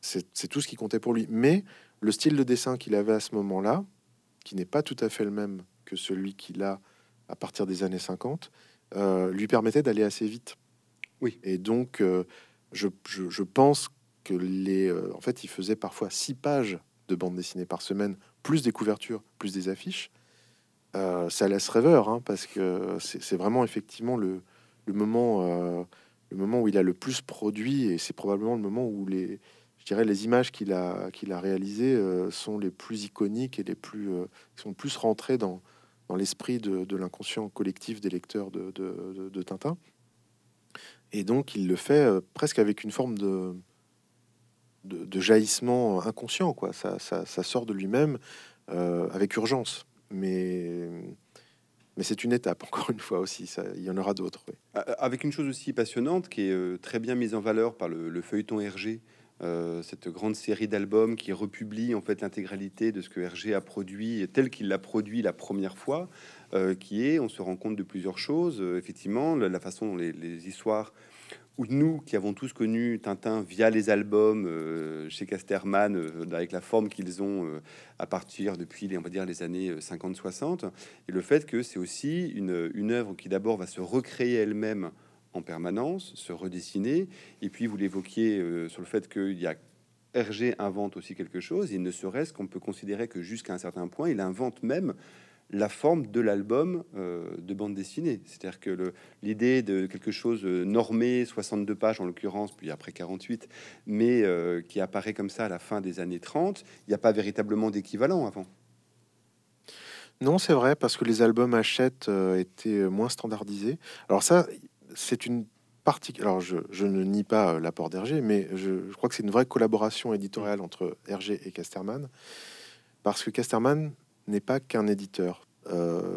c'est 0.00 0.48
tout 0.48 0.60
ce 0.60 0.68
qui 0.68 0.76
comptait 0.76 1.00
pour 1.00 1.14
lui. 1.14 1.26
Mais 1.30 1.64
le 2.00 2.12
style 2.12 2.36
de 2.36 2.42
dessin 2.42 2.76
qu'il 2.76 2.94
avait 2.94 3.12
à 3.12 3.20
ce 3.20 3.34
moment-là, 3.34 3.84
qui 4.44 4.56
n'est 4.56 4.64
pas 4.64 4.82
tout 4.82 4.96
à 5.00 5.08
fait 5.08 5.24
le 5.24 5.30
même 5.30 5.62
que 5.84 5.96
celui 5.96 6.34
qu'il 6.34 6.62
a 6.62 6.80
à 7.28 7.36
partir 7.36 7.66
des 7.66 7.84
années 7.84 7.98
50, 7.98 8.50
euh, 8.96 9.30
lui 9.32 9.46
permettait 9.46 9.82
d'aller 9.82 10.02
assez 10.02 10.26
vite. 10.26 10.56
Oui. 11.20 11.38
Et 11.42 11.58
donc, 11.58 12.00
euh, 12.00 12.24
je, 12.72 12.88
je, 13.06 13.42
pense 13.42 13.88
que 14.24 14.34
les, 14.34 14.88
euh, 14.88 15.14
en 15.14 15.20
fait, 15.20 15.44
il 15.44 15.48
faisait 15.48 15.76
parfois 15.76 16.10
six 16.10 16.34
pages 16.34 16.78
de 17.08 17.14
bande 17.14 17.36
dessinée 17.36 17.66
par 17.66 17.82
semaine, 17.82 18.16
plus 18.42 18.62
des 18.62 18.72
couvertures, 18.72 19.22
plus 19.38 19.52
des 19.52 19.68
affiches. 19.68 20.10
ça 20.94 21.48
laisse 21.48 21.68
rêveur, 21.68 22.08
hein, 22.08 22.20
parce 22.24 22.46
que 22.46 22.96
c'est 23.00 23.36
vraiment 23.36 23.64
effectivement 23.64 24.16
le, 24.16 24.42
le 24.86 24.92
moment, 24.92 25.44
le 26.30 26.36
moment 26.36 26.60
où 26.60 26.68
il 26.68 26.78
a 26.78 26.82
le 26.82 26.94
plus 26.94 27.20
produit, 27.20 27.86
et 27.86 27.98
c'est 27.98 28.12
probablement 28.12 28.54
le 28.54 28.62
moment 28.62 28.86
où 28.86 29.06
les, 29.06 29.40
je 29.80 29.86
dirais, 29.86 30.04
les 30.04 30.24
images 30.24 30.52
qu'il 30.52 30.72
a, 30.72 31.10
qu'il 31.10 31.32
a 31.32 31.40
réalisées 31.40 31.94
euh, 31.94 32.30
sont 32.30 32.58
les 32.58 32.70
plus 32.70 33.04
iconiques 33.04 33.58
et 33.58 33.64
les 33.64 33.74
plus, 33.74 34.12
euh, 34.12 34.26
sont 34.56 34.74
plus 34.74 34.96
rentrées 34.96 35.38
dans, 35.38 35.62
dans 36.08 36.16
l'esprit 36.16 36.58
de, 36.58 36.84
de 36.84 36.96
l'inconscient 36.96 37.48
collectif 37.48 38.00
des 38.00 38.10
lecteurs 38.10 38.50
de, 38.50 38.70
de, 38.72 39.30
de, 39.30 39.42
Tintin. 39.42 39.78
Et 41.12 41.24
donc, 41.24 41.54
il 41.54 41.66
le 41.66 41.76
fait 41.76 42.04
euh, 42.04 42.20
presque 42.34 42.58
avec 42.58 42.84
une 42.84 42.90
forme 42.90 43.16
de, 43.16 43.54
de, 44.84 45.20
jaillissement 45.20 46.06
inconscient, 46.06 46.52
quoi. 46.52 46.72
Ça, 46.74 46.98
ça, 46.98 47.42
sort 47.42 47.64
de 47.64 47.72
lui-même 47.72 48.18
avec 48.68 49.34
urgence. 49.36 49.86
Mais 50.10 50.88
mais 51.96 52.04
c'est 52.04 52.22
une 52.22 52.32
étape, 52.32 52.62
encore 52.64 52.90
une 52.90 53.00
fois 53.00 53.18
aussi, 53.18 53.50
il 53.74 53.82
y 53.82 53.90
en 53.90 53.96
aura 53.96 54.14
d'autres. 54.14 54.44
Avec 54.74 55.24
une 55.24 55.32
chose 55.32 55.48
aussi 55.48 55.72
passionnante 55.72 56.28
qui 56.28 56.42
est 56.42 56.82
très 56.82 56.98
bien 56.98 57.14
mise 57.14 57.34
en 57.34 57.40
valeur 57.40 57.76
par 57.76 57.88
le, 57.88 58.08
le 58.08 58.22
feuilleton 58.22 58.60
Hergé, 58.60 59.00
euh, 59.42 59.82
cette 59.82 60.08
grande 60.08 60.36
série 60.36 60.68
d'albums 60.68 61.16
qui 61.16 61.32
republie 61.32 61.94
en 61.94 62.02
fait 62.02 62.20
l'intégralité 62.20 62.92
de 62.92 63.00
ce 63.00 63.08
que 63.08 63.20
Hergé 63.20 63.54
a 63.54 63.62
produit 63.62 64.28
tel 64.32 64.50
qu'il 64.50 64.68
l'a 64.68 64.78
produit 64.78 65.22
la 65.22 65.32
première 65.32 65.78
fois, 65.78 66.10
euh, 66.52 66.74
qui 66.74 67.06
est, 67.06 67.18
on 67.18 67.30
se 67.30 67.40
rend 67.40 67.56
compte 67.56 67.74
de 67.74 67.82
plusieurs 67.82 68.18
choses, 68.18 68.60
euh, 68.60 68.76
effectivement, 68.76 69.36
la, 69.36 69.60
façon 69.60 69.86
dont 69.86 69.96
les, 69.96 70.46
histoires 70.46 70.92
où 71.56 71.64
nous 71.68 72.02
qui 72.04 72.16
avons 72.16 72.34
tous 72.34 72.52
connu 72.52 72.98
Tintin 73.00 73.42
via 73.42 73.70
les 73.70 73.90
albums 73.90 74.48
chez 75.10 75.26
Casterman, 75.26 76.10
avec 76.32 76.52
la 76.52 76.62
forme 76.62 76.88
qu'ils 76.88 77.22
ont 77.22 77.60
à 77.98 78.06
partir 78.06 78.56
depuis 78.56 78.88
les, 78.88 78.96
on 78.96 79.02
va 79.02 79.10
dire 79.10 79.26
les 79.26 79.42
années 79.42 79.74
50-60, 79.74 80.70
et 81.08 81.12
le 81.12 81.20
fait 81.20 81.44
que 81.44 81.62
c'est 81.62 81.78
aussi 81.78 82.28
une, 82.28 82.70
une 82.72 82.92
œuvre 82.92 83.14
qui 83.14 83.28
d'abord 83.28 83.58
va 83.58 83.66
se 83.66 83.82
recréer 83.82 84.36
elle-même 84.36 84.90
en 85.32 85.42
permanence, 85.42 86.12
se 86.14 86.32
redessiner. 86.32 87.08
Et 87.42 87.48
puis, 87.48 87.66
vous 87.66 87.76
l'évoquiez 87.76 88.38
euh, 88.38 88.68
sur 88.68 88.80
le 88.80 88.86
fait 88.86 89.08
qu'il 89.08 89.38
y 89.38 89.46
a 89.46 89.54
Hergé 90.12 90.54
invente 90.58 90.96
aussi 90.96 91.14
quelque 91.14 91.38
chose. 91.38 91.70
Il 91.70 91.82
ne 91.82 91.90
serait-ce 91.92 92.32
qu'on 92.32 92.48
peut 92.48 92.58
considérer 92.58 93.06
que 93.06 93.22
jusqu'à 93.22 93.54
un 93.54 93.58
certain 93.58 93.86
point, 93.86 94.10
il 94.10 94.18
invente 94.20 94.62
même 94.64 94.94
la 95.52 95.68
forme 95.68 96.06
de 96.08 96.20
l'album 96.20 96.84
euh, 96.96 97.28
de 97.38 97.54
bande 97.54 97.74
dessinée. 97.74 98.20
C'est-à-dire 98.24 98.58
que 98.58 98.92
l'idée 99.22 99.62
de 99.62 99.86
quelque 99.86 100.10
chose 100.10 100.44
euh, 100.44 100.64
normé, 100.64 101.24
62 101.24 101.76
pages 101.76 102.00
en 102.00 102.04
l'occurrence, 102.04 102.52
puis 102.52 102.72
après 102.72 102.90
48, 102.90 103.48
mais 103.86 104.24
qui 104.68 104.80
apparaît 104.80 105.14
comme 105.14 105.30
ça 105.30 105.44
à 105.44 105.48
la 105.48 105.60
fin 105.60 105.80
des 105.80 106.00
années 106.00 106.20
30, 106.20 106.64
il 106.86 106.90
n'y 106.90 106.94
a 106.94 106.98
pas 106.98 107.12
véritablement 107.12 107.70
d'équivalent 107.70 108.26
avant. 108.26 108.46
Non, 110.20 110.38
c'est 110.38 110.52
vrai, 110.52 110.76
parce 110.76 110.96
que 110.96 111.04
les 111.04 111.22
albums 111.22 111.54
Hachette 111.54 112.10
étaient 112.36 112.88
moins 112.88 113.08
standardisés. 113.08 113.78
Alors 114.08 114.22
ça, 114.22 114.46
c'est 114.94 115.26
une 115.26 115.46
partie. 115.84 116.14
Alors, 116.20 116.40
je, 116.40 116.84
ne 116.84 117.02
nie 117.04 117.24
pas 117.24 117.58
l'apport 117.58 117.90
d'Hergé, 117.90 118.20
mais 118.20 118.48
je, 118.54 118.92
crois 118.92 119.08
que 119.08 119.14
c'est 119.14 119.22
une 119.22 119.30
vraie 119.30 119.46
collaboration 119.46 120.12
éditoriale 120.14 120.60
entre 120.60 120.96
Hergé 121.06 121.40
et 121.46 121.52
Casterman, 121.52 122.08
parce 123.02 123.22
que 123.22 123.30
Casterman 123.30 123.92
n'est 124.26 124.40
pas 124.40 124.60
qu'un 124.60 124.86
éditeur. 124.86 125.46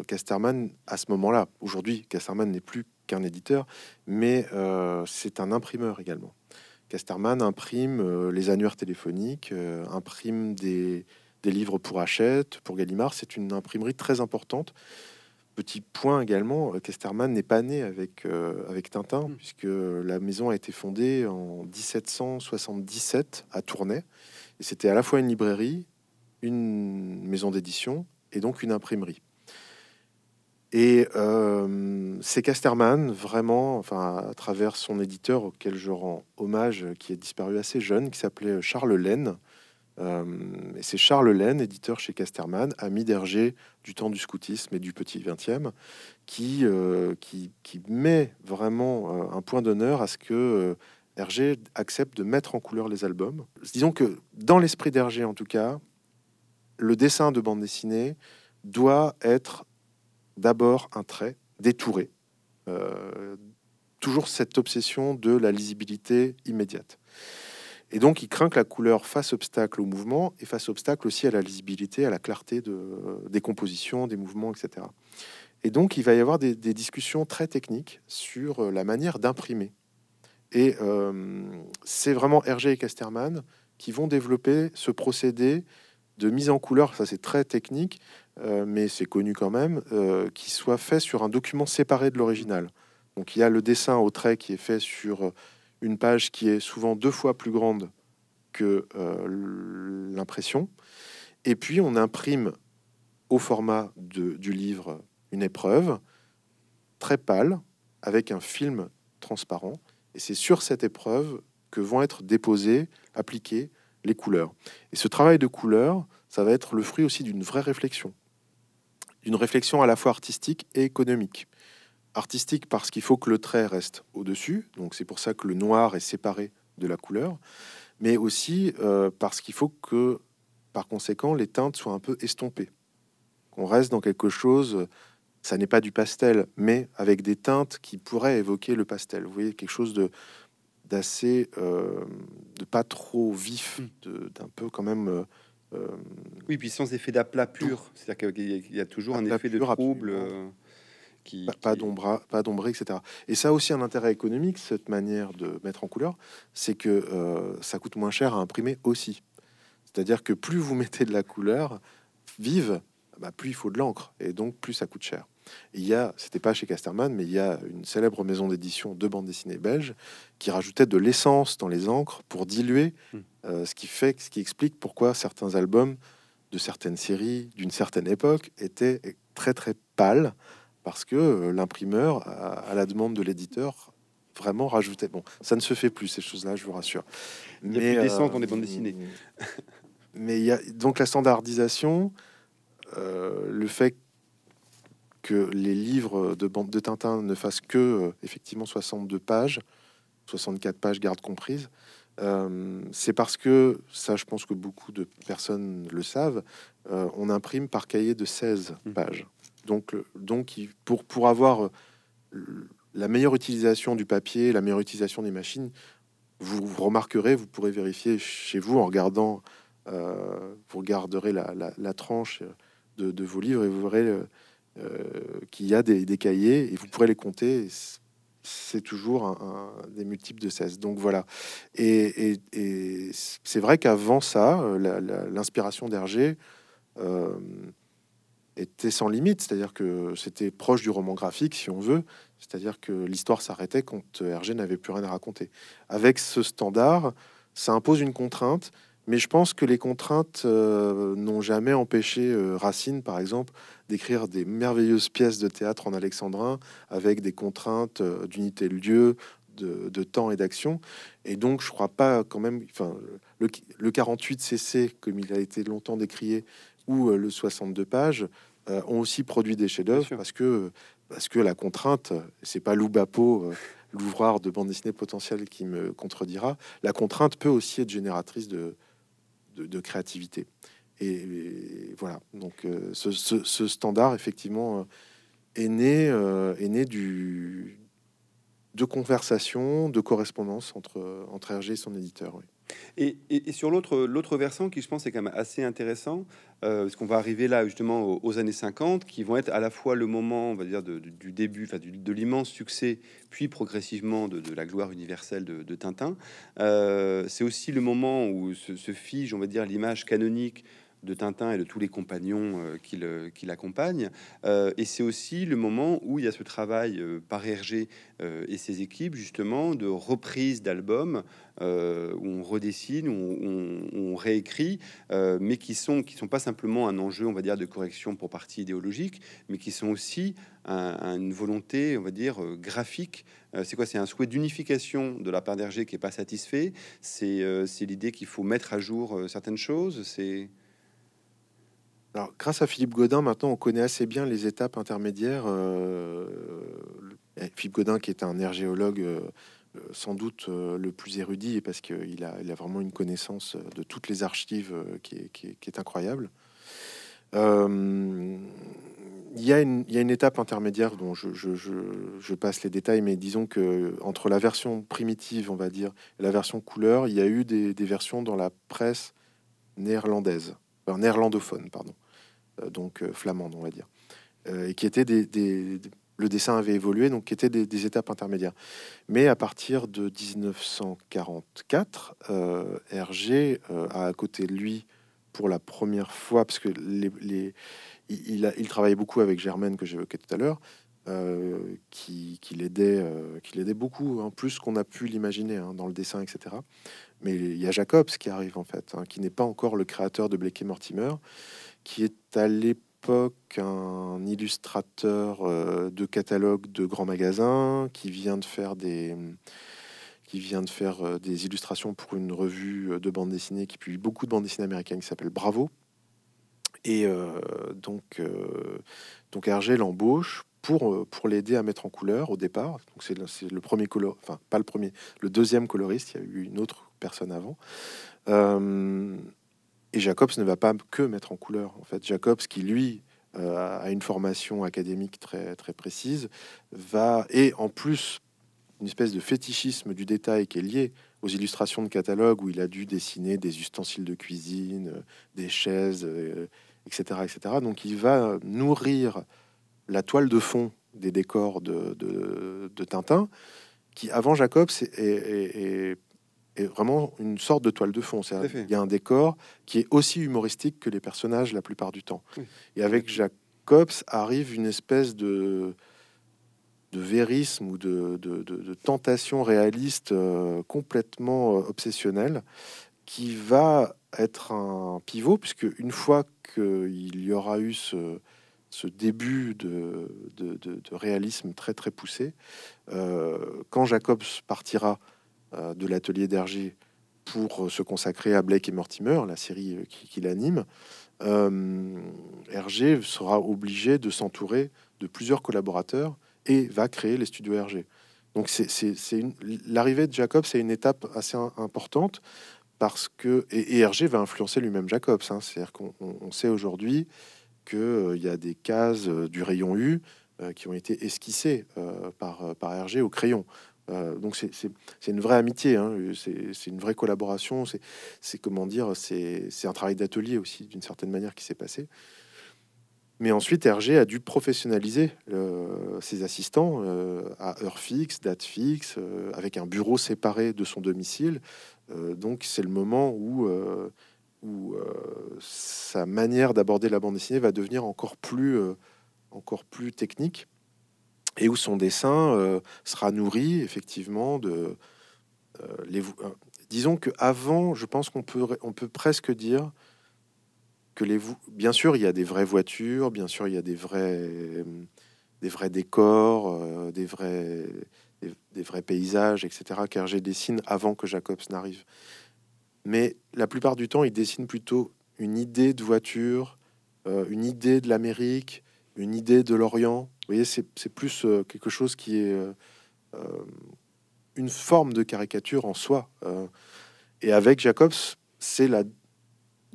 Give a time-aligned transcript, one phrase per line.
[0.06, 3.66] Casterman, à ce moment-là, aujourd'hui, Casterman n'est plus qu'un éditeur,
[4.06, 4.46] mais
[5.06, 6.34] c'est un imprimeur également.
[6.88, 9.52] Casterman imprime les annuaires téléphoniques,
[9.90, 11.06] imprime des,
[11.44, 13.14] des livres pour Hachette, pour Gallimard.
[13.14, 14.74] C'est une imprimerie très importante.
[15.54, 19.36] Petit point également, Casterman n'est pas né avec, euh, avec Tintin, mm.
[19.36, 24.02] puisque la maison a été fondée en 1777 à Tournai.
[24.58, 25.86] Et c'était à la fois une librairie,
[26.42, 29.22] une maison d'édition et donc une imprimerie.
[30.72, 37.12] Et euh, c'est Casterman, vraiment, enfin, à travers son éditeur auquel je rends hommage, qui
[37.12, 39.32] est disparu assez jeune, qui s'appelait Charles Laine, euh,
[39.98, 43.54] et c'est Charles Laine, éditeur chez Casterman, ami d'Hergé
[43.84, 45.70] du temps du scoutisme et du petit 20e,
[46.26, 47.52] qui, euh, qui,
[47.88, 50.76] met vraiment euh, un point d'honneur à ce que
[51.16, 53.44] Hergé accepte de mettre en couleur les albums.
[53.72, 55.78] Disons que dans l'esprit d'Hergé, en tout cas,
[56.78, 58.16] le dessin de bande dessinée
[58.64, 59.64] doit être
[60.36, 62.10] d'abord un trait détouré.
[64.00, 66.98] toujours cette obsession de la lisibilité immédiate.
[67.94, 71.28] Et donc, il craint que la couleur fasse obstacle au mouvement et fasse obstacle aussi
[71.28, 72.98] à la lisibilité, à la clarté de,
[73.30, 74.84] des compositions, des mouvements, etc.
[75.62, 79.72] Et donc, il va y avoir des, discussions très techniques sur euh, la manière d'imprimer.
[80.50, 81.44] Et euh,
[81.84, 83.44] c'est vraiment Hergé et Casterman
[83.78, 85.62] qui vont développer ce procédé
[86.18, 88.00] de mise en couleur, ça c'est très technique,
[88.40, 89.82] euh, mais c'est connu quand même,
[90.32, 92.70] qui soit fait sur un document séparé de l'original.
[93.16, 95.32] Donc il y a le dessin au trait qui est fait sur
[95.84, 97.90] une page qui est souvent deux fois plus grande
[98.52, 100.70] que euh, l'impression.
[101.44, 102.52] Et puis on imprime
[103.28, 105.98] au format du livre une épreuve
[106.98, 107.60] très pâle
[108.00, 108.88] avec un film
[109.20, 109.74] transparent.
[110.14, 113.70] Et c'est sur cette épreuve que vont être déposées, appliquées
[114.04, 114.54] les couleurs.
[114.92, 118.14] Et ce travail de couleur, ça va être le fruit aussi d'une vraie réflexion.
[119.22, 121.46] D'une réflexion à la fois artistique et économique
[122.14, 125.54] artistique parce qu'il faut que le trait reste au-dessus, donc c'est pour ça que le
[125.54, 127.38] noir est séparé de la couleur,
[128.00, 130.20] mais aussi euh, parce qu'il faut que,
[130.72, 132.70] par conséquent, les teintes soient un peu estompées,
[133.50, 134.86] qu'on reste dans quelque chose,
[135.42, 139.24] ça n'est pas du pastel, mais avec des teintes qui pourraient évoquer le pastel.
[139.24, 140.10] Vous voyez, quelque chose de
[140.86, 142.04] d'assez, euh,
[142.58, 144.28] de pas trop vif, hmm.
[144.34, 145.24] d'un peu quand même...
[145.72, 145.88] Euh,
[146.48, 150.12] oui, puis sans effet d'aplat pur, c'est-à-dire qu'il y, a toujours un effet de trouble
[151.60, 152.98] pas, d'ombre, pas d'ombre, etc.
[153.28, 156.16] Et ça a aussi un intérêt économique, cette manière de mettre en couleur,
[156.52, 159.22] c'est que euh, ça coûte moins cher à imprimer aussi.
[159.84, 161.80] C'est-à-dire que plus vous mettez de la couleur
[162.38, 162.80] vive,
[163.18, 165.26] bah, plus il faut de l'encre, et donc plus ça coûte cher.
[165.72, 168.94] il y a, c'était pas chez Casterman, mais il y a une célèbre maison d'édition
[168.94, 169.94] de bande dessinée belge
[170.38, 173.18] qui rajoutait de l'essence dans les encres pour diluer, hmm.
[173.44, 175.96] euh, ce qui fait, ce qui explique pourquoi certains albums
[176.50, 179.00] de certaines séries d'une certaine époque étaient
[179.34, 180.34] très très pâles
[180.84, 183.92] parce que euh, l'imprimeur, à, la demande de l'éditeur,
[184.38, 185.08] vraiment rajoutait.
[185.08, 187.02] Bon, ça ne se fait plus ces choses-là, je vous rassure.
[187.64, 188.94] Il y a plus descente dans les bandes dessinées.
[190.14, 192.12] mais il y a donc la standardisation,
[192.96, 193.96] euh, le fait
[195.22, 199.60] que les livres de bande de Tintin ne fassent que euh, effectivement 62 pages,
[200.26, 201.68] 64 pages garde comprises.
[202.92, 206.42] c'est parce que, ça je pense que beaucoup de personnes le savent,
[206.88, 208.90] on imprime par cahier de 16 mmh.
[208.92, 209.26] pages.
[209.66, 215.22] Donc, euh, donc pour, pour avoir euh, la meilleure utilisation du papier, la meilleure utilisation
[215.22, 215.70] des machines,
[216.40, 219.42] vous, remarquerez, vous pourrez vérifier chez vous en regardant,
[219.88, 222.42] euh, vous regarderez la, tranche
[222.98, 224.20] de, vos livres et vous verrez
[225.50, 227.68] qu'il y a des, cahiers et vous pourrez les compter.
[228.42, 229.38] C'est toujours
[229.88, 230.80] des multiples de 16.
[230.80, 231.24] Donc voilà.
[231.76, 232.38] Et,
[233.42, 234.62] c'est vrai qu'avant ça,
[235.30, 236.36] l'inspiration d'Hergé,
[238.56, 242.02] était sans limite, c'est-à-dire que c'était proche du roman graphique, si on veut,
[242.38, 245.50] c'est-à-dire que l'histoire s'arrêtait quand Hergé n'avait plus rien à raconter.
[245.88, 247.12] Avec ce standard,
[247.54, 248.70] ça impose une contrainte,
[249.06, 253.52] mais je pense que les contraintes euh, n'ont jamais empêché euh, Racine, par exemple,
[253.88, 259.16] d'écrire des merveilleuses pièces de théâtre en alexandrin avec des contraintes euh, d'unité de lieu,
[259.56, 260.80] de, temps et d'action.
[261.24, 262.96] Et donc, je crois pas quand même, enfin,
[263.38, 266.44] le, le 48 CC, comme il a été longtemps décrié,
[266.86, 268.26] ou euh, le 62 pages
[268.70, 270.70] euh, ont aussi produit des chefs-d'œuvre parce que
[271.08, 273.54] parce que la contrainte, c'est pas Lou Bapo, euh,
[273.92, 276.56] l'ouvreur de bande dessinée potentiel, qui me contredira.
[276.82, 278.74] La contrainte peut aussi être génératrice de,
[279.54, 280.46] de, créativité.
[281.00, 282.20] Et, voilà.
[282.32, 284.88] Donc, ce, ce, standard, effectivement,
[285.54, 287.83] est né, est né du,
[288.74, 292.40] de conversation, de correspondance entre, entre Hergé et son éditeur.
[292.96, 293.16] Et,
[293.52, 296.24] sur l'autre, l'autre versant qui, je pense, est quand même assez intéressant,
[296.64, 299.70] euh, parce qu'on va arriver là justement aux, années 50, qui vont être à la
[299.70, 304.54] fois le moment, on va dire, du début, enfin, de l'immense succès, puis progressivement de,
[304.54, 306.16] la gloire universelle de, Tintin.
[306.58, 310.64] Euh, c'est aussi le moment où se, se fige, on va dire, l'image canonique
[311.04, 314.10] de Tintin et de tous les compagnons euh, qui l'accompagnent.
[314.44, 317.88] Euh, et c'est aussi le moment où il y a ce travail euh, par Hergé
[318.48, 321.24] et ses équipes, justement, de reprise d'albums
[321.60, 324.78] où on redessine, où on, réécrit,
[325.10, 328.30] mais qui sont qui sont pas simplement un enjeu, on va dire, de correction pour
[328.30, 333.26] partie idéologique, mais qui sont aussi une volonté, on va dire, graphique.
[333.64, 333.84] c'est quoi?
[333.84, 336.72] C'est un souhait d'unification de la part d'Hergé qui est pas satisfait.
[337.00, 340.06] C'est l'idée qu'il faut mettre à jour certaines choses.
[340.06, 340.48] C'est
[342.38, 345.44] grâce à Philippe Godin, maintenant, on connaît assez bien les étapes intermédiaires.
[345.46, 346.26] Euh,
[347.56, 349.20] Philippe Godin, qui est un ergéologue euh,
[349.76, 354.22] euh, sans doute le plus érudit, parce qu'il a, vraiment une connaissance de toutes les
[354.22, 355.30] archives qui
[355.66, 356.30] est, incroyable.
[357.32, 357.40] il,
[359.36, 364.38] y a une, étape intermédiaire dont je, passe les détails, mais disons que entre la
[364.38, 368.22] version primitive, on va dire, et la version couleur, il y a eu des, versions
[368.22, 369.14] dans la presse
[369.76, 370.54] néerlandaise,
[370.86, 371.94] néerlandophone, pardon.
[372.62, 373.86] Euh, donc euh, flamande, on va dire,
[374.48, 375.80] euh, et qui étaient des,
[376.16, 378.54] le dessin avait évolué, donc qui étaient des, étapes intermédiaires.
[379.08, 382.16] Mais à partir de 1944,
[382.90, 384.86] Hergé a à côté de lui
[385.32, 386.68] pour la première fois, parce que
[388.08, 390.60] il, travaillait beaucoup avec Germaine que j'évoquais tout à l'heure,
[391.90, 393.02] qui, qui l'aidait,
[393.74, 396.54] beaucoup, plus qu'on a pu l'imaginer hein, dans le dessin, etc.
[397.22, 399.84] Mais il y a Jacobs qui arrive en fait, hein, qui n'est pas encore le
[399.84, 401.10] créateur de Blake et Mortimer,
[401.84, 408.44] qui est à l'époque un illustrateur euh, de catalogue de grands magasins, qui vient de
[408.44, 409.14] faire des
[410.24, 413.98] qui vient de faire euh, des illustrations pour une revue de bande dessinée qui publie
[413.98, 415.70] beaucoup de bandes dessinées américaines qui s'appelle Bravo.
[416.86, 417.40] Et euh,
[417.74, 418.20] donc,
[419.32, 422.72] donc Hergé l'embauche pour, pour l'aider à mettre en couleur au départ.
[422.72, 426.12] Donc c'est le, premier color, enfin pas le premier, le deuxième coloriste.
[426.14, 427.56] Il y a eu une autre personne avant.
[429.94, 431.72] Et Jacobs ne va pas que mettre en couleur.
[431.80, 433.04] En fait, Jacobs, qui lui
[433.36, 436.28] euh, a une formation académique très, précise,
[436.72, 438.18] va, et en plus,
[438.80, 442.60] une espèce de fétichisme du détail qui est lié aux illustrations de catalogue où il
[442.60, 445.00] a dû dessiner des ustensiles de cuisine, euh,
[445.36, 446.04] des chaises,
[446.86, 447.54] etc., euh, etc.
[447.62, 449.22] Donc il va nourrir
[449.86, 453.28] la toile de fond des décors de, Tintin,
[453.94, 455.96] qui avant Jacobs est
[456.56, 458.20] vraiment une sorte de toile de fond.
[458.54, 459.36] Il y a un décor
[459.66, 462.22] qui est aussi humoristique que les personnages la plupart du temps.
[462.76, 465.74] Et avec Jacobs arrive une espèce de,
[466.92, 472.42] de vérisme ou de, de, tentation réaliste euh, complètement euh, obsessionnelle
[473.06, 478.20] qui va être un pivot, puisque une fois qu'il y aura eu ce,
[478.70, 480.08] ce début de,
[480.92, 482.32] réalisme très très poussé,
[482.92, 484.98] euh, quand Jacobs partira
[485.76, 486.76] de l'atelier d'Hergé
[487.24, 490.64] pour se consacrer à Blake et Mortimer, la série euh, qui, l'anime,
[491.22, 491.98] euh,
[492.50, 497.86] Hergé sera obligé de s'entourer de plusieurs collaborateurs et va créer les studios Hergé.
[498.34, 498.94] Donc c'est
[499.66, 502.20] l'arrivée de Jacob, c'est une étape assez importante
[502.80, 505.22] parce que et, Hergé va influencer lui-même Jacobs.
[505.30, 505.38] Hein.
[505.40, 507.06] C'est-à-dire qu'on sait aujourd'hui
[507.64, 510.02] qu'il y a des cases du rayon U
[510.56, 511.64] qui ont été esquissées
[512.18, 513.44] par, par Hergé au crayon.
[513.90, 515.94] Euh, donc c'est une vraie amitié, hein.
[516.14, 517.64] c'est une vraie collaboration,
[518.20, 521.88] c'est comment dire, c'est un travail d'atelier aussi d'une certaine manière qui s'est passé.
[523.20, 528.96] Mais ensuite, Hergé a dû professionnaliser euh, ses assistants euh, à heure fixe, date fixe,
[529.34, 531.40] avec un bureau séparé de son domicile.
[532.16, 533.48] donc c'est le moment où,
[534.42, 534.74] où
[535.40, 538.58] sa manière d'aborder la bande dessinée va devenir encore plus,
[539.30, 540.48] encore plus technique
[541.38, 544.76] et où son dessin euh, sera nourri effectivement de euh.
[545.62, 546.10] Euh,
[546.68, 549.70] disons que avant, je pense qu'on peut on peut presque dire
[550.96, 553.62] que les bien sûr il y a des vraies voitures, bien sûr il y a
[553.62, 554.28] des vrais
[555.42, 557.66] des vrais décors, des vrais
[558.20, 559.82] des, vrais paysages, etc.
[559.88, 561.84] Car j'ai dessine avant que Jacobs n'arrive.
[562.84, 566.58] Mais la plupart du temps, il dessine plutôt une idée de voiture,
[567.06, 568.64] une idée de l'Amérique,
[568.96, 572.52] une idée de l'Orient, vous voyez, c'est plus euh, quelque chose qui est euh,
[573.14, 573.44] euh,
[574.36, 576.08] une forme de caricature en soi.
[577.20, 578.82] et avec Jacobs, c'est la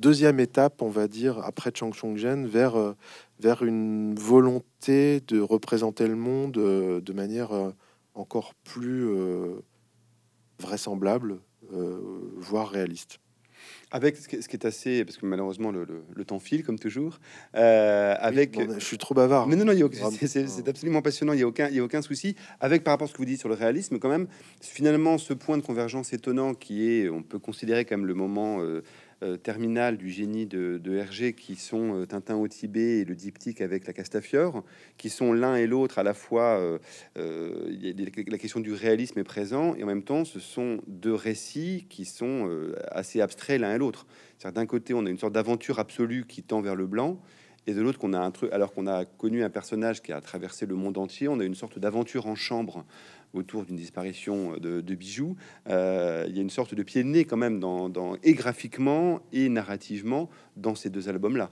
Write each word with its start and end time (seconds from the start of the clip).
deuxième 0.00 0.40
étape, 0.40 0.82
on 0.82 0.90
va 0.90 1.08
dire, 1.08 1.38
après 1.38 1.70
Chang 1.74 1.92
Chong-jen, 1.92 2.46
vers, 2.46 2.94
vers 3.38 3.62
une 3.62 4.14
volonté 4.14 5.20
de 5.20 5.40
représenter 5.40 6.06
le 6.06 6.16
monde 6.16 6.52
de 6.52 7.12
manière 7.14 7.52
encore 8.12 8.52
plus 8.64 9.08
vraisemblable, 10.58 11.40
voire 12.36 12.68
réaliste. 12.68 13.18
Avec 13.92 14.16
ce 14.16 14.28
qui 14.28 14.36
est 14.36 14.64
assez, 14.64 15.04
parce 15.04 15.16
que 15.16 15.26
malheureusement 15.26 15.72
le, 15.72 16.24
temps 16.24 16.38
file 16.38 16.62
comme 16.62 16.78
toujours. 16.78 17.18
Euh, 17.56 18.14
avec, 18.20 18.58
je 18.78 18.84
suis 18.84 18.98
trop 18.98 19.14
bavard. 19.14 19.48
Mais 19.48 19.56
non, 19.56 19.64
non, 19.64 19.90
c'est 20.26 20.68
absolument 20.68 21.02
passionnant. 21.02 21.32
Il 21.32 21.38
n'y 21.38 21.42
a 21.42 21.48
aucun, 21.48 21.68
il 21.68 21.74
y 21.74 21.80
a 21.80 21.82
aucun 21.82 22.02
souci. 22.02 22.36
Avec 22.60 22.84
par 22.84 22.92
rapport 22.92 23.06
à 23.06 23.08
ce 23.08 23.14
que 23.14 23.18
vous 23.18 23.24
dites 23.24 23.40
sur 23.40 23.48
le 23.48 23.56
réalisme, 23.56 23.98
quand 23.98 24.08
même, 24.08 24.28
finalement, 24.60 25.18
ce 25.18 25.34
point 25.34 25.56
de 25.56 25.62
convergence 25.62 26.12
étonnant 26.12 26.54
qui 26.54 26.88
est, 26.88 27.08
on 27.08 27.22
peut 27.22 27.40
considérer 27.40 27.84
comme 27.84 28.06
le 28.06 28.14
moment 28.14 28.60
euh, 28.60 28.82
euh, 29.22 29.36
terminal 29.36 29.98
du 29.98 30.08
génie 30.08 30.46
de, 30.46 30.80
de 30.82 30.94
Hergé, 30.94 31.34
qui 31.34 31.56
sont 31.56 31.94
euh, 31.94 32.06
Tintin 32.06 32.36
au 32.36 32.48
Tibet 32.48 33.00
et 33.00 33.04
le 33.04 33.14
diptyque 33.14 33.60
avec 33.60 33.86
la 33.86 33.92
Castafiore, 33.92 34.64
qui 34.96 35.10
sont 35.10 35.34
l'un 35.34 35.56
et 35.56 35.66
l'autre 35.66 35.98
à 35.98 36.02
la 36.02 36.14
fois. 36.14 36.58
Euh, 36.58 36.78
la 37.16 38.38
question 38.38 38.60
du 38.60 38.72
réalisme 38.72 39.18
est 39.18 39.24
présent 39.24 39.74
et 39.74 39.84
en 39.84 39.86
même 39.86 40.04
temps, 40.04 40.24
ce 40.24 40.40
sont 40.40 40.80
deux 40.86 41.12
récits 41.12 41.86
qui 41.90 42.06
sont 42.06 42.48
assez 42.90 43.20
abstraits 43.20 43.60
l'un 43.60 43.74
et 43.74 43.78
l'autre. 43.78 44.06
D'un 44.42 44.66
côté, 44.66 44.94
on 44.94 45.04
a 45.04 45.10
une 45.10 45.18
sorte 45.18 45.34
d'aventure 45.34 45.78
absolue 45.78 46.24
qui 46.26 46.42
tend 46.42 46.62
vers 46.62 46.74
le 46.74 46.86
blanc, 46.86 47.20
et 47.66 47.74
de 47.74 47.80
l'autre 47.82 47.98
qu'on 47.98 48.12
a 48.12 48.20
un 48.20 48.30
truc 48.30 48.52
alors 48.52 48.72
qu'on 48.72 48.86
a 48.86 49.04
connu 49.04 49.44
un 49.44 49.50
personnage 49.50 50.02
qui 50.02 50.12
a 50.12 50.20
traversé 50.20 50.66
le 50.66 50.74
monde 50.74 50.98
entier 50.98 51.28
on 51.28 51.40
a 51.40 51.44
une 51.44 51.54
sorte 51.54 51.78
d'aventure 51.78 52.26
en 52.26 52.34
chambre 52.34 52.84
autour 53.34 53.64
d'une 53.64 53.76
disparition 53.76 54.56
de, 54.58 54.94
bijoux, 54.94 55.36
euh, 55.68 56.24
il 56.28 56.36
y 56.36 56.38
a 56.38 56.42
une 56.42 56.50
sorte 56.50 56.74
de 56.74 56.82
pied 56.82 57.02
de 57.02 57.08
nez 57.08 57.24
quand 57.24 57.36
même, 57.36 57.60
dans, 57.60 58.16
et 58.22 58.34
graphiquement 58.34 59.20
et 59.32 59.48
narrativement, 59.48 60.28
dans 60.56 60.74
ces 60.74 60.90
deux 60.90 61.08
albums-là. 61.08 61.50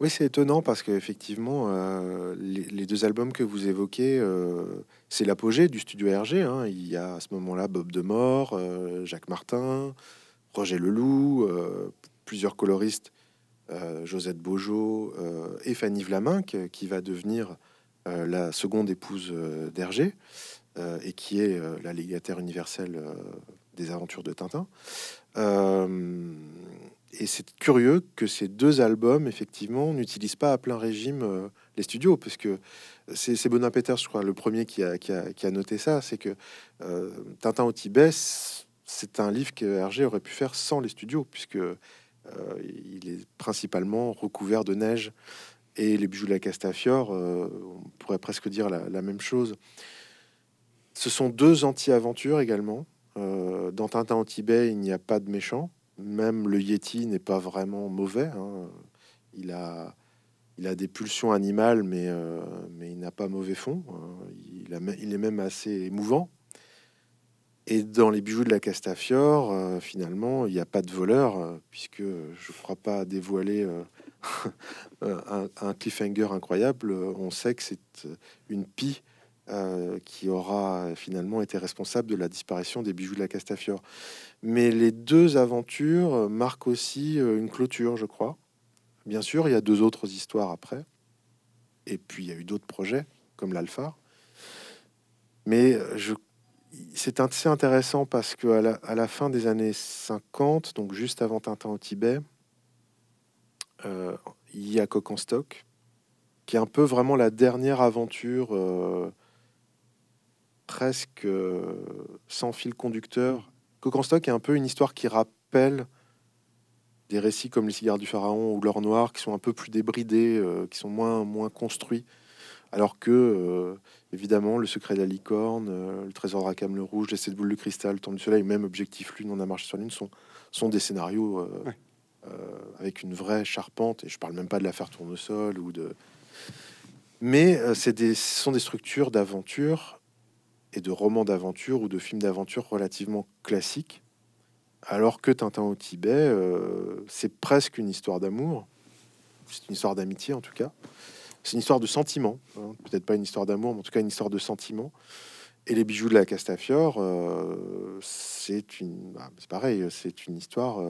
Oui, 0.00 0.10
c'est 0.10 0.24
étonnant 0.24 0.60
parce 0.60 0.82
qu'effectivement, 0.82 1.66
euh, 1.68 2.34
les, 2.36 2.84
deux 2.84 3.04
albums 3.04 3.32
que 3.32 3.44
vous 3.44 3.68
évoquez, 3.68 4.18
euh, 4.18 4.84
c'est 5.08 5.24
l'apogée 5.24 5.68
du 5.68 5.78
studio 5.78 6.08
RG. 6.20 6.42
Hein. 6.42 6.66
Il 6.66 6.88
y 6.88 6.96
a 6.96 7.14
à 7.14 7.20
ce 7.20 7.28
moment-là 7.32 7.68
Bob 7.68 7.92
Demore, 7.92 8.60
Jacques 9.04 9.28
Martin, 9.28 9.94
Roger 10.52 10.78
Leloup, 10.78 11.48
plusieurs 12.24 12.56
coloristes, 12.56 13.12
Josette 14.04 14.38
Beaujeau 14.38 15.14
et 15.64 15.74
Fanny 15.74 16.02
Vlaminck, 16.02 16.56
qui 16.70 16.86
va 16.86 17.00
devenir 17.00 17.56
euh, 18.06 18.26
la 18.26 18.52
seconde 18.52 18.90
épouse 18.90 19.30
euh, 19.32 19.70
d'Hergé, 19.70 20.14
euh, 20.76 20.98
et 21.02 21.14
qui 21.14 21.40
est 21.40 21.58
la 21.82 21.94
légataire 21.94 22.38
universelle 22.38 23.02
des 23.76 23.90
aventures 23.90 24.22
de 24.22 24.32
Tintin. 24.32 24.66
et 25.36 27.26
c'est 27.26 27.54
curieux 27.56 28.04
que 28.14 28.26
ces 28.26 28.48
deux 28.48 28.80
albums, 28.80 29.26
effectivement, 29.26 29.94
n'utilisent 29.94 30.36
pas 30.36 30.52
à 30.52 30.58
plein 30.58 30.76
régime 30.76 31.50
les 31.76 31.82
studios, 31.82 32.16
parce 32.16 32.36
que 32.36 32.58
c'est 33.14 33.48
Bonin 33.48 33.70
Peters, 33.70 33.96
je 33.96 34.08
crois, 34.08 34.22
le 34.22 34.34
premier 34.34 34.66
qui 34.66 34.82
a, 34.82 35.50
noté 35.50 35.78
ça, 35.78 36.02
c'est 36.02 36.18
que 36.18 36.36
Tintin 37.40 37.64
au 37.64 37.72
Tibet, 37.72 38.10
c'est 38.84 39.20
un 39.20 39.30
livre 39.30 39.54
que 39.54 39.64
Hergé 39.64 40.04
aurait 40.04 40.20
pu 40.20 40.32
faire 40.32 40.54
sans 40.54 40.80
les 40.80 40.88
studios, 40.88 41.24
puisque 41.30 41.58
il 42.62 43.08
est 43.08 43.26
principalement 43.38 44.12
recouvert 44.12 44.64
de 44.64 44.74
neige 44.74 45.12
et 45.76 45.96
les 45.96 46.06
bijoux 46.06 46.26
de 46.26 46.30
la 46.30 46.38
Castafiore, 46.38 47.12
euh, 47.12 47.48
on 47.84 47.88
pourrait 47.98 48.18
presque 48.18 48.48
dire 48.48 48.68
la, 48.68 49.02
même 49.02 49.20
chose. 49.20 49.54
Ce 50.94 51.10
sont 51.10 51.28
deux 51.28 51.64
anti-aventures 51.64 52.40
également. 52.40 52.86
Euh, 53.16 53.70
dans 53.70 53.88
Tintin 53.88 54.16
au 54.16 54.24
Tibet, 54.24 54.70
il 54.70 54.78
n'y 54.78 54.92
a 54.92 54.98
pas 54.98 55.20
de 55.20 55.30
méchant. 55.30 55.70
Même 55.98 56.48
le 56.48 56.60
Yeti 56.60 57.06
n'est 57.06 57.18
pas 57.18 57.38
vraiment 57.38 57.88
mauvais. 57.88 58.26
Hein. 58.26 58.68
Il, 59.34 59.50
a, 59.50 59.96
il 60.58 60.66
a 60.66 60.74
des 60.76 60.88
pulsions 60.88 61.32
animales, 61.32 61.82
mais, 61.82 62.06
euh, 62.08 62.40
mais 62.70 62.92
il 62.92 62.98
n'a 62.98 63.10
pas 63.10 63.28
mauvais 63.28 63.54
fond. 63.54 63.82
Hein. 63.88 64.26
Il, 64.52 65.12
est 65.12 65.18
même 65.18 65.40
assez 65.40 65.70
émouvant. 65.82 66.30
Et 67.66 67.82
dans 67.82 68.10
les 68.10 68.20
bijoux 68.20 68.44
de 68.44 68.50
la 68.50 68.60
Castafiore, 68.60 69.80
finalement, 69.80 70.46
il 70.46 70.52
n'y 70.52 70.60
a 70.60 70.66
pas 70.66 70.82
de 70.82 70.92
voleur, 70.92 71.58
puisque 71.70 72.02
je 72.02 72.52
ne 72.52 72.62
crois 72.62 72.76
pas 72.76 73.06
dévoiler 73.06 73.66
un, 75.00 75.74
cliffhanger 75.74 76.28
incroyable. 76.30 76.92
On 76.92 77.30
sait 77.30 77.54
que 77.54 77.62
c'est 77.62 77.78
une 78.50 78.66
pie 78.66 79.02
euh, 79.50 79.98
qui 80.06 80.30
aura 80.30 80.94
finalement 80.96 81.42
été 81.42 81.58
responsable 81.58 82.08
de 82.08 82.16
la 82.16 82.28
disparition 82.28 82.80
des 82.80 82.94
bijoux 82.94 83.14
de 83.14 83.20
la 83.20 83.28
Castafiore. 83.28 83.82
Mais 84.42 84.70
les 84.70 84.90
deux 84.90 85.36
aventures 85.36 86.30
marquent 86.30 86.66
aussi 86.66 87.20
euh, 87.20 87.38
une 87.38 87.50
clôture, 87.50 87.98
je 87.98 88.06
crois. 88.06 88.38
Bien 89.04 89.20
sûr, 89.20 89.46
il 89.46 89.52
y 89.52 89.54
a 89.54 89.60
deux 89.60 89.82
autres 89.82 90.06
histoires 90.06 90.50
après. 90.50 90.86
Et 91.86 91.98
puis, 91.98 92.24
il 92.24 92.30
y 92.30 92.32
a 92.32 92.36
eu 92.36 92.44
d'autres 92.44 92.66
projets, 92.66 93.04
comme 93.36 93.52
l'Alpha. 93.52 93.94
Mais 95.44 95.74
euh, 95.74 95.94
je 95.98 96.14
c'est 96.94 97.20
assez 97.20 97.48
intéressant 97.48 98.06
parce 98.06 98.36
que 98.36 98.48
à 98.82 98.94
la, 98.94 99.08
fin 99.08 99.30
des 99.30 99.46
années 99.46 99.72
50, 99.72 100.74
donc 100.74 100.92
juste 100.92 101.22
avant 101.22 101.40
Tintin 101.40 101.70
au 101.70 101.78
Tibet, 101.78 102.20
euh, 103.84 104.16
il 104.52 104.72
y 104.72 104.80
a 104.80 104.86
Coq 104.86 105.18
stock, 105.18 105.64
qui 106.46 106.56
est 106.56 106.58
un 106.58 106.66
peu 106.66 106.82
vraiment 106.82 107.16
la 107.16 107.30
dernière 107.30 107.80
aventure 107.80 108.54
euh, 108.54 109.12
presque 110.66 111.24
euh, 111.24 111.84
sans 112.28 112.52
fil 112.52 112.74
conducteur. 112.74 113.50
Coq 113.80 114.04
stock 114.04 114.26
est 114.26 114.30
un 114.30 114.40
peu 114.40 114.54
une 114.54 114.64
histoire 114.64 114.94
qui 114.94 115.08
rappelle 115.08 115.86
des 117.10 117.18
récits 117.18 117.50
comme 117.50 117.66
Les 117.66 117.72
cigares 117.72 117.98
du 117.98 118.06
pharaon 118.06 118.54
ou 118.54 118.60
L'or 118.60 118.80
noir, 118.80 119.12
qui 119.12 119.20
sont 119.20 119.34
un 119.34 119.38
peu 119.38 119.52
plus 119.52 119.70
débridés, 119.70 120.42
qui 120.70 120.78
sont 120.78 120.88
moins, 120.88 121.24
moins 121.24 121.50
construits. 121.50 122.06
Alors 122.72 122.98
que, 122.98 123.76
évidemment, 124.14 124.56
Le 124.58 124.66
secret 124.66 124.94
de 124.94 125.00
la 125.00 125.06
licorne, 125.06 126.04
Le 126.04 126.12
trésor 126.12 126.40
de 126.42 126.46
Rackham 126.46 126.74
le 126.74 126.82
rouge, 126.82 127.10
Les 127.10 127.16
sept 127.16 127.34
boules 127.34 127.50
de 127.50 127.54
cristal, 127.54 128.00
Temps 128.00 128.12
du 128.12 128.18
soleil, 128.18 128.42
même 128.42 128.64
Objectif 128.64 129.14
lune, 129.18 129.30
On 129.30 129.40
a 129.40 129.46
marché 129.46 129.66
sur 129.66 129.76
lune, 129.76 129.90
sont, 129.90 130.10
sont 130.50 130.68
des 130.68 130.80
scénarios 130.80 131.46
euh, 132.30 132.58
avec 132.78 133.02
une 133.02 133.12
vraie 133.12 133.44
charpente, 133.44 134.04
et 134.04 134.08
je 134.08 134.18
parle 134.18 134.32
même 134.32 134.48
pas 134.48 134.58
de 134.58 134.64
l'affaire 134.64 134.88
tournesol 134.88 135.58
ou 135.58 135.72
de. 135.72 135.94
Mais 137.20 137.58
euh, 137.58 137.74
c'est 137.74 137.92
des, 137.92 138.14
ce 138.14 138.42
sont 138.42 138.52
des 138.52 138.60
structures 138.60 139.10
d'aventure 139.10 140.00
et 140.72 140.80
de 140.80 140.90
romans 140.90 141.24
d'aventure 141.24 141.82
ou 141.82 141.88
de 141.88 141.98
films 141.98 142.22
d'aventure 142.22 142.66
relativement 142.68 143.26
classiques, 143.42 144.02
alors 144.82 145.20
que 145.20 145.30
Tintin 145.30 145.62
au 145.62 145.74
Tibet, 145.74 146.10
euh, 146.10 147.04
c'est 147.08 147.34
presque 147.34 147.76
une 147.76 147.90
histoire 147.90 148.20
d'amour. 148.20 148.66
C'est 149.46 149.68
une 149.68 149.74
histoire 149.74 149.94
d'amitié 149.94 150.32
en 150.32 150.40
tout 150.40 150.54
cas. 150.54 150.72
C'est 151.44 151.52
une 151.52 151.60
histoire 151.60 151.78
de 151.78 151.86
sentiment, 151.86 152.40
hein. 152.58 152.74
peut-être 152.84 153.04
pas 153.04 153.14
une 153.14 153.22
histoire 153.22 153.46
d'amour, 153.46 153.74
mais 153.74 153.80
en 153.80 153.82
tout 153.82 153.92
cas 153.92 154.00
une 154.00 154.08
histoire 154.08 154.30
de 154.30 154.38
sentiment. 154.38 154.92
Et 155.66 155.74
les 155.74 155.84
bijoux 155.84 156.08
de 156.08 156.14
la 156.14 156.26
Castafiore, 156.26 157.00
c'est 158.02 158.80
une, 158.80 159.12
bah, 159.12 159.30
c'est 159.38 159.48
pareil, 159.48 159.86
c'est 159.90 160.26
une 160.26 160.36
histoire 160.36 160.82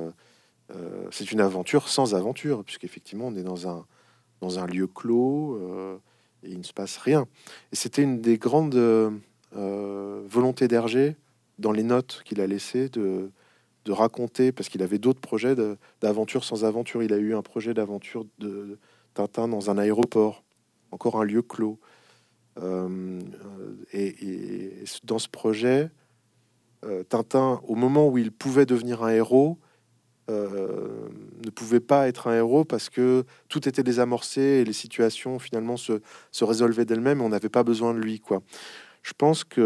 euh, 0.75 1.09
c'est 1.11 1.31
une 1.31 1.41
aventure 1.41 1.89
sans 1.89 2.15
aventure, 2.15 2.65
puisqu'effectivement, 2.65 3.27
on 3.27 3.35
est 3.37 3.43
dans 3.43 3.69
un, 3.69 3.85
dans 4.41 4.59
un 4.59 4.67
lieu 4.67 4.87
clos 4.87 5.57
euh, 5.57 5.97
et 6.43 6.51
il 6.51 6.59
ne 6.59 6.63
se 6.63 6.73
passe 6.73 6.97
rien. 6.97 7.27
Et 7.73 7.77
c'était 7.77 8.03
une 8.03 8.21
des 8.21 8.39
grandes 8.39 8.75
euh, 8.75 9.11
volontés 10.27 10.69
d'Hergé 10.69 11.17
dans 11.59 11.73
les 11.73 11.83
notes 11.83 12.23
qu'il 12.25 12.41
a 12.41 12.47
laissées 12.47 12.89
de, 12.89 13.31
de 13.85 13.93
raconter, 13.93 14.53
parce 14.53 14.69
qu'il 14.69 14.83
avait 14.83 14.99
d'autres 14.99 15.21
projets 15.21 15.55
d'aventure 16.01 16.45
sans 16.45 16.65
aventure. 16.65 17.03
Il 17.03 17.13
a 17.13 17.19
eu 17.19 17.35
un 17.35 17.43
projet 17.43 17.75
d'aventure 17.75 18.25
de 18.39 18.79
Tintin 19.15 19.49
dans 19.49 19.71
un 19.71 19.79
aéroport, 19.79 20.45
encore 20.91 21.21
un 21.21 21.25
lieu 21.25 21.43
clos. 21.43 21.79
et, 23.93 24.85
dans 25.05 25.19
ce 25.19 25.29
projet, 25.29 25.91
Tintin, 27.09 27.61
au 27.67 27.75
moment 27.75 28.09
où 28.09 28.19
il 28.19 28.31
pouvait 28.31 28.67
devenir 28.67 29.03
un 29.03 29.11
héros, 29.11 29.59
euh, 30.31 31.09
ne 31.45 31.51
pouvait 31.51 31.81
pas 31.81 32.09
être 32.09 32.29
un 32.29 32.35
héros 32.35 32.65
parce 32.65 32.89
que 32.89 33.25
tout 33.49 33.69
était 33.69 33.83
désamorcé 33.83 34.41
et 34.41 34.65
les 34.65 34.73
situations 34.73 35.39
finalement 35.39 35.77
se, 35.77 36.01
résolvaient 36.41 36.87
d'elles-mêmes. 36.87 37.21
On 37.21 37.29
n'avait 37.29 37.51
pas 37.51 37.63
besoin 37.63 37.93
de 37.93 37.99
lui, 37.99 38.21
quoi. 38.21 38.43
Je 39.03 39.13
pense 39.13 39.45
que 39.45 39.61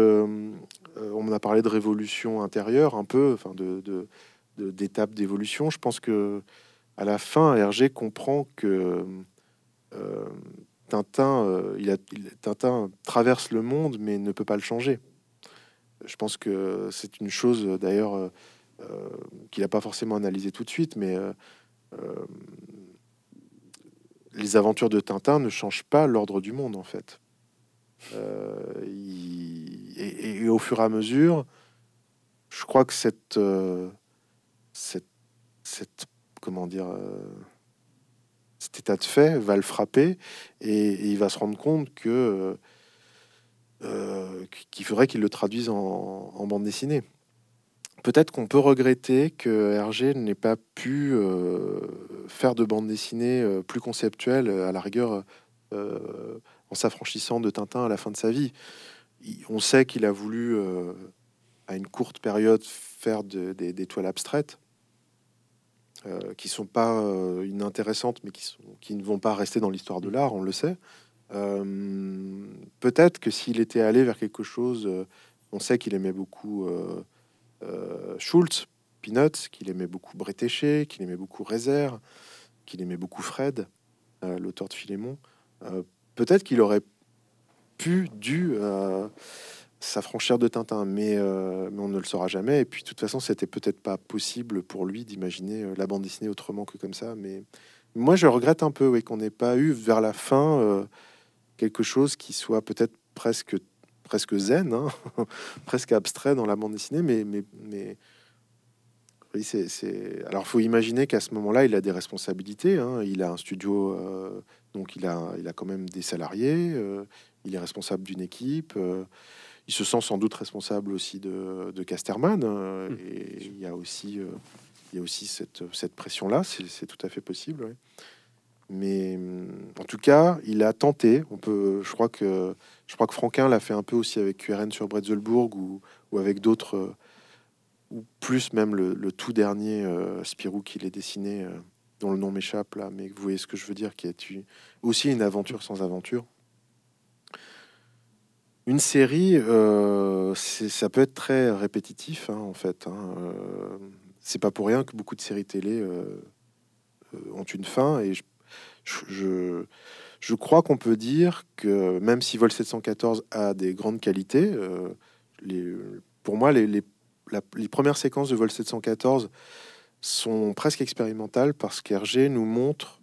euh, 0.97 1.11
on 1.13 1.31
a 1.31 1.39
parlé 1.39 1.61
de 1.61 1.69
révolution 1.69 2.41
intérieure, 2.41 2.95
un 2.95 3.05
peu, 3.05 3.31
enfin 3.33 3.53
d'étapes 4.57 5.13
d'évolution. 5.13 5.69
Je 5.69 5.77
pense 5.77 6.01
que 6.01 6.41
à 6.97 7.05
la 7.05 7.17
fin, 7.17 7.55
Hergé 7.55 7.89
comprend 7.89 8.45
que 8.57 8.67
euh, 8.67 9.03
Tintin, 10.87 11.73
il 11.77 11.91
a, 11.91 11.97
Tintin 12.41 12.91
traverse 13.03 13.51
le 13.51 13.61
monde, 13.61 13.97
mais 13.99 14.17
ne 14.17 14.31
peut 14.31 14.45
pas 14.45 14.55
le 14.55 14.61
changer. 14.61 14.99
Je 16.05 16.15
pense 16.15 16.37
que 16.37 16.89
c'est 16.91 17.19
une 17.19 17.29
chose 17.29 17.65
d'ailleurs 17.79 18.31
euh, 18.81 19.09
qu'il 19.51 19.61
n'a 19.61 19.67
pas 19.67 19.81
forcément 19.81 20.15
analysé 20.15 20.51
tout 20.51 20.63
de 20.63 20.69
suite, 20.69 20.95
mais 20.95 21.15
euh, 21.15 21.33
euh, 21.93 22.25
les 24.33 24.55
aventures 24.55 24.89
de 24.89 25.01
Tintin 25.01 25.39
ne 25.39 25.49
changent 25.49 25.83
pas 25.83 26.07
l'ordre 26.07 26.39
du 26.39 26.53
monde 26.53 26.77
en 26.77 26.83
fait. 26.83 27.19
et, 28.85 30.47
au 30.47 30.59
fur 30.59 30.79
et 30.79 30.83
à 30.83 30.89
mesure, 30.89 31.45
je 32.49 32.63
crois 32.63 32.85
que 32.85 32.93
cette, 32.93 33.39
cette, 34.71 35.09
cette 35.63 36.05
comment 36.39 36.67
dire, 36.67 36.87
cet 38.59 38.79
état 38.79 38.97
de 38.97 39.03
fait 39.03 39.39
va 39.39 39.55
le 39.55 39.61
frapper 39.61 40.17
et, 40.61 41.09
il 41.09 41.17
va 41.17 41.29
se 41.29 41.39
rendre 41.39 41.57
compte 41.57 41.93
que 41.93 42.57
qu'il 44.71 44.85
faudrait 44.85 45.07
qu'il 45.07 45.21
le 45.21 45.29
traduise 45.29 45.69
en, 45.69 46.45
bande 46.47 46.63
dessinée. 46.63 47.01
Peut-être 48.03 48.29
qu'on 48.31 48.45
peut 48.45 48.59
regretter 48.59 49.31
que 49.31 49.71
Hergé 49.71 50.13
n'ait 50.13 50.35
pas 50.35 50.57
pu 50.75 51.15
faire 52.27 52.55
de 52.55 52.65
bande 52.65 52.87
dessinée 52.87 53.61
plus 53.67 53.79
conceptuelle, 53.79 54.49
à 54.49 54.73
la 54.73 54.81
rigueur, 54.81 55.23
en 55.71 56.75
s'affranchissant 56.75 57.39
de 57.39 57.49
Tintin 57.49 57.85
à 57.85 57.87
la 57.87 57.95
fin 57.95 58.11
de 58.11 58.17
sa 58.17 58.31
vie. 58.31 58.51
On 59.47 59.59
sait 59.59 59.85
qu'il 59.85 60.03
a 60.03 60.11
voulu, 60.11 60.57
à 61.67 61.77
une 61.77 61.87
courte 61.87 62.19
période, 62.19 62.63
faire 62.63 63.23
des 63.23 63.85
toiles 63.85 64.07
abstraites. 64.07 64.59
Euh, 66.05 66.33
qui 66.35 66.47
sont 66.47 66.65
pas 66.65 66.93
euh, 66.93 67.45
inintéressantes, 67.45 68.23
mais 68.23 68.31
qui, 68.31 68.45
sont, 68.45 68.63
qui 68.79 68.95
ne 68.95 69.03
vont 69.03 69.19
pas 69.19 69.33
rester 69.33 69.59
dans 69.59 69.69
l'histoire 69.69 69.99
de 69.99 70.07
l'art, 70.07 70.33
on 70.33 70.41
le 70.41 70.53
sait. 70.53 70.77
Euh, 71.33 72.45
peut-être 72.79 73.19
que 73.19 73.29
s'il 73.29 73.59
était 73.59 73.81
allé 73.81 74.05
vers 74.05 74.17
quelque 74.17 74.41
chose, 74.41 74.89
on 75.51 75.59
sait 75.59 75.77
qu'il 75.77 75.93
aimait 75.93 76.13
beaucoup 76.13 76.69
Schultz, 78.17 78.67
Peanuts, 79.01 79.49
qu'il 79.51 79.69
aimait 79.69 79.87
beaucoup 79.87 80.15
Bretéché, 80.15 80.85
qu'il 80.87 81.03
aimait 81.03 81.17
beaucoup 81.17 81.43
Rézère, 81.43 81.99
qu'il 82.65 82.81
aimait 82.81 82.97
beaucoup 82.97 83.21
Fred, 83.21 83.67
l'auteur 84.23 84.69
de 84.69 84.73
Philémon. 84.73 85.17
peut-être 86.15 86.43
qu'il 86.43 86.61
aurait 86.61 86.81
pu, 87.77 88.07
dû 88.15 88.55
s'affranchir 89.79 90.37
de 90.37 90.47
Tintin, 90.47 90.85
mais, 90.85 91.15
euh, 91.17 91.69
mais, 91.71 91.81
on 91.81 91.87
ne 91.87 91.97
le 91.97 92.03
saura 92.03 92.27
jamais. 92.27 92.61
Et 92.61 92.65
puis, 92.65 92.83
de 92.83 92.87
toute 92.87 92.99
façon, 92.99 93.19
c'était 93.19 93.47
peut-être 93.47 93.81
pas 93.81 93.97
possible 93.97 94.61
pour 94.61 94.85
lui 94.85 95.05
d'imaginer 95.05 95.63
euh, 95.63 95.73
la 95.77 95.87
bande 95.87 96.01
dessinée 96.01 96.29
autrement 96.29 96.65
que 96.65 96.77
comme 96.77 96.93
ça. 96.93 97.15
Mais 97.15 97.43
moi, 97.95 98.15
je 98.15 98.27
regrette 98.27 98.61
un 98.61 98.71
peu 98.71 98.99
qu'on 99.01 99.17
n'ait 99.17 99.29
pas 99.29 99.55
eu 99.55 99.71
vers 99.71 100.01
la 100.01 100.13
fin 100.13 100.59
euh, 100.59 100.85
quelque 101.57 101.83
chose 101.83 102.15
qui 102.15 102.33
soit 102.33 102.61
peut-être 102.61 102.93
presque 103.15 103.55
presque 104.03 104.35
zen, 104.35 104.73
hein, 104.73 104.87
presque 105.65 105.91
abstrait 105.91 106.33
dans 106.33 106.47
la 106.47 106.55
bande 106.55 106.73
dessinée, 106.73 107.03
mais 107.03 107.23
mais, 107.23 107.43
mais 107.69 107.95
oui, 109.35 109.43
c'est 109.43 110.25
alors 110.25 110.47
faut 110.47 110.59
imaginer 110.59 111.05
qu'à 111.05 111.19
ce 111.19 111.33
moment-là, 111.35 111.65
il 111.65 111.75
a 111.75 111.81
des 111.81 111.91
responsabilités. 111.91 112.79
Hein. 112.79 113.03
Il 113.03 113.21
a 113.21 113.31
un 113.31 113.37
studio, 113.37 113.95
donc 114.73 114.95
il 114.95 115.05
a 115.05 115.33
il 115.37 115.47
a 115.47 115.53
quand 115.53 115.67
même 115.67 115.87
des 115.87 116.01
salariés. 116.01 116.73
il 117.45 117.53
est 117.53 117.59
responsable 117.59 118.01
d'une 118.01 118.21
équipe 118.21 118.73
il 119.69 119.71
se 119.71 119.83
sent 119.83 120.01
sans 120.01 120.17
doute 120.17 120.33
responsable 120.33 120.91
aussi 120.91 121.19
de, 121.19 121.71
de 121.75 121.83
Casterman. 121.83 122.41
Euh, 122.43 122.89
mmh. 122.89 122.97
et 123.07 123.45
il 123.45 123.59
y 123.59 123.67
a 123.67 123.75
aussi, 123.75 124.17
euh, 124.17 124.25
il 124.91 124.95
y 124.95 124.99
a 124.99 125.03
aussi 125.03 125.27
cette, 125.27 125.61
cette 125.73 125.95
pression-là, 125.95 126.41
c'est 126.43 126.87
tout 126.87 126.97
à 127.05 127.07
fait 127.07 127.21
possible. 127.21 127.75
Mais 128.71 129.19
en 129.79 129.83
tout 129.83 129.99
cas, 129.99 130.39
il 130.43 130.63
a 130.63 130.73
tenté. 130.73 131.23
On 131.29 131.37
peut, 131.37 131.83
je 131.83 131.91
crois 131.91 132.09
que, 132.09 132.55
je 132.87 132.95
crois 132.95 133.05
que 133.05 133.13
Franquin 133.13 133.47
l'a 133.47 133.59
fait 133.59 133.75
un 133.75 133.83
peu 133.83 133.95
aussi 133.95 134.17
avec 134.17 134.37
QRN 134.37 134.71
sur 134.71 134.87
Bretzelburg 134.87 135.55
ou, 135.55 135.81
ou 136.11 136.17
avec 136.17 136.39
d'autres, 136.39 136.75
euh, 136.75 136.95
ou 137.91 138.03
plus 138.21 138.53
même 138.53 138.73
le, 138.73 139.11
tout 139.11 139.33
dernier 139.33 139.85
Spirou 140.23 140.63
qu'il 140.63 140.83
est 140.83 140.91
dessiné, 140.91 141.45
dont 141.99 142.11
le 142.11 142.17
nom 142.17 142.31
m'échappe 142.31 142.73
là, 142.73 142.89
mais 142.91 143.07
vous 143.07 143.21
voyez 143.21 143.37
ce 143.37 143.45
que 143.45 143.57
je 143.57 143.67
veux 143.67 143.75
dire, 143.75 143.95
qui 143.95 144.07
est 144.07 144.27
aussi 144.81 145.11
une 145.11 145.21
aventure 145.21 145.61
sans 145.61 145.83
aventure. 145.83 146.25
Une 148.69 148.77
série, 148.77 149.35
euh, 149.35 150.35
ça 150.35 150.91
peut 150.91 151.01
être 151.01 151.15
très 151.15 151.49
répétitif, 151.49 152.29
hein, 152.29 152.37
en 152.37 152.53
fait. 152.53 152.85
Hein. 152.85 153.15
Euh, 153.17 153.79
c'est 154.21 154.37
pas 154.37 154.51
pour 154.51 154.67
rien 154.67 154.83
que 154.83 154.95
beaucoup 154.95 155.15
de 155.15 155.21
séries 155.21 155.43
télé 155.43 155.81
euh, 155.81 156.21
ont 157.33 157.45
une 157.45 157.63
fin. 157.63 157.99
Et 157.99 158.13
je, 158.13 159.63
je, 160.19 160.35
crois 160.35 160.61
qu'on 160.61 160.77
peut 160.77 160.97
dire 160.97 161.47
que 161.55 161.97
même 161.97 162.21
si 162.21 162.37
Vol 162.37 162.51
714 162.51 163.23
a 163.31 163.55
des 163.55 163.73
grandes 163.73 163.99
qualités, 163.99 164.53
les, 165.41 165.73
pour 166.21 166.37
moi, 166.37 166.51
les, 166.51 166.67
les, 166.67 166.83
les, 167.55 167.67
premières 167.69 167.97
séquences 167.97 168.29
de 168.29 168.35
Vol 168.35 168.51
714 168.51 169.31
sont 169.99 170.53
presque 170.53 170.81
expérimentales 170.81 171.55
parce 171.55 171.81
qu'Hergé 171.81 172.29
nous 172.29 172.45
montre 172.45 173.01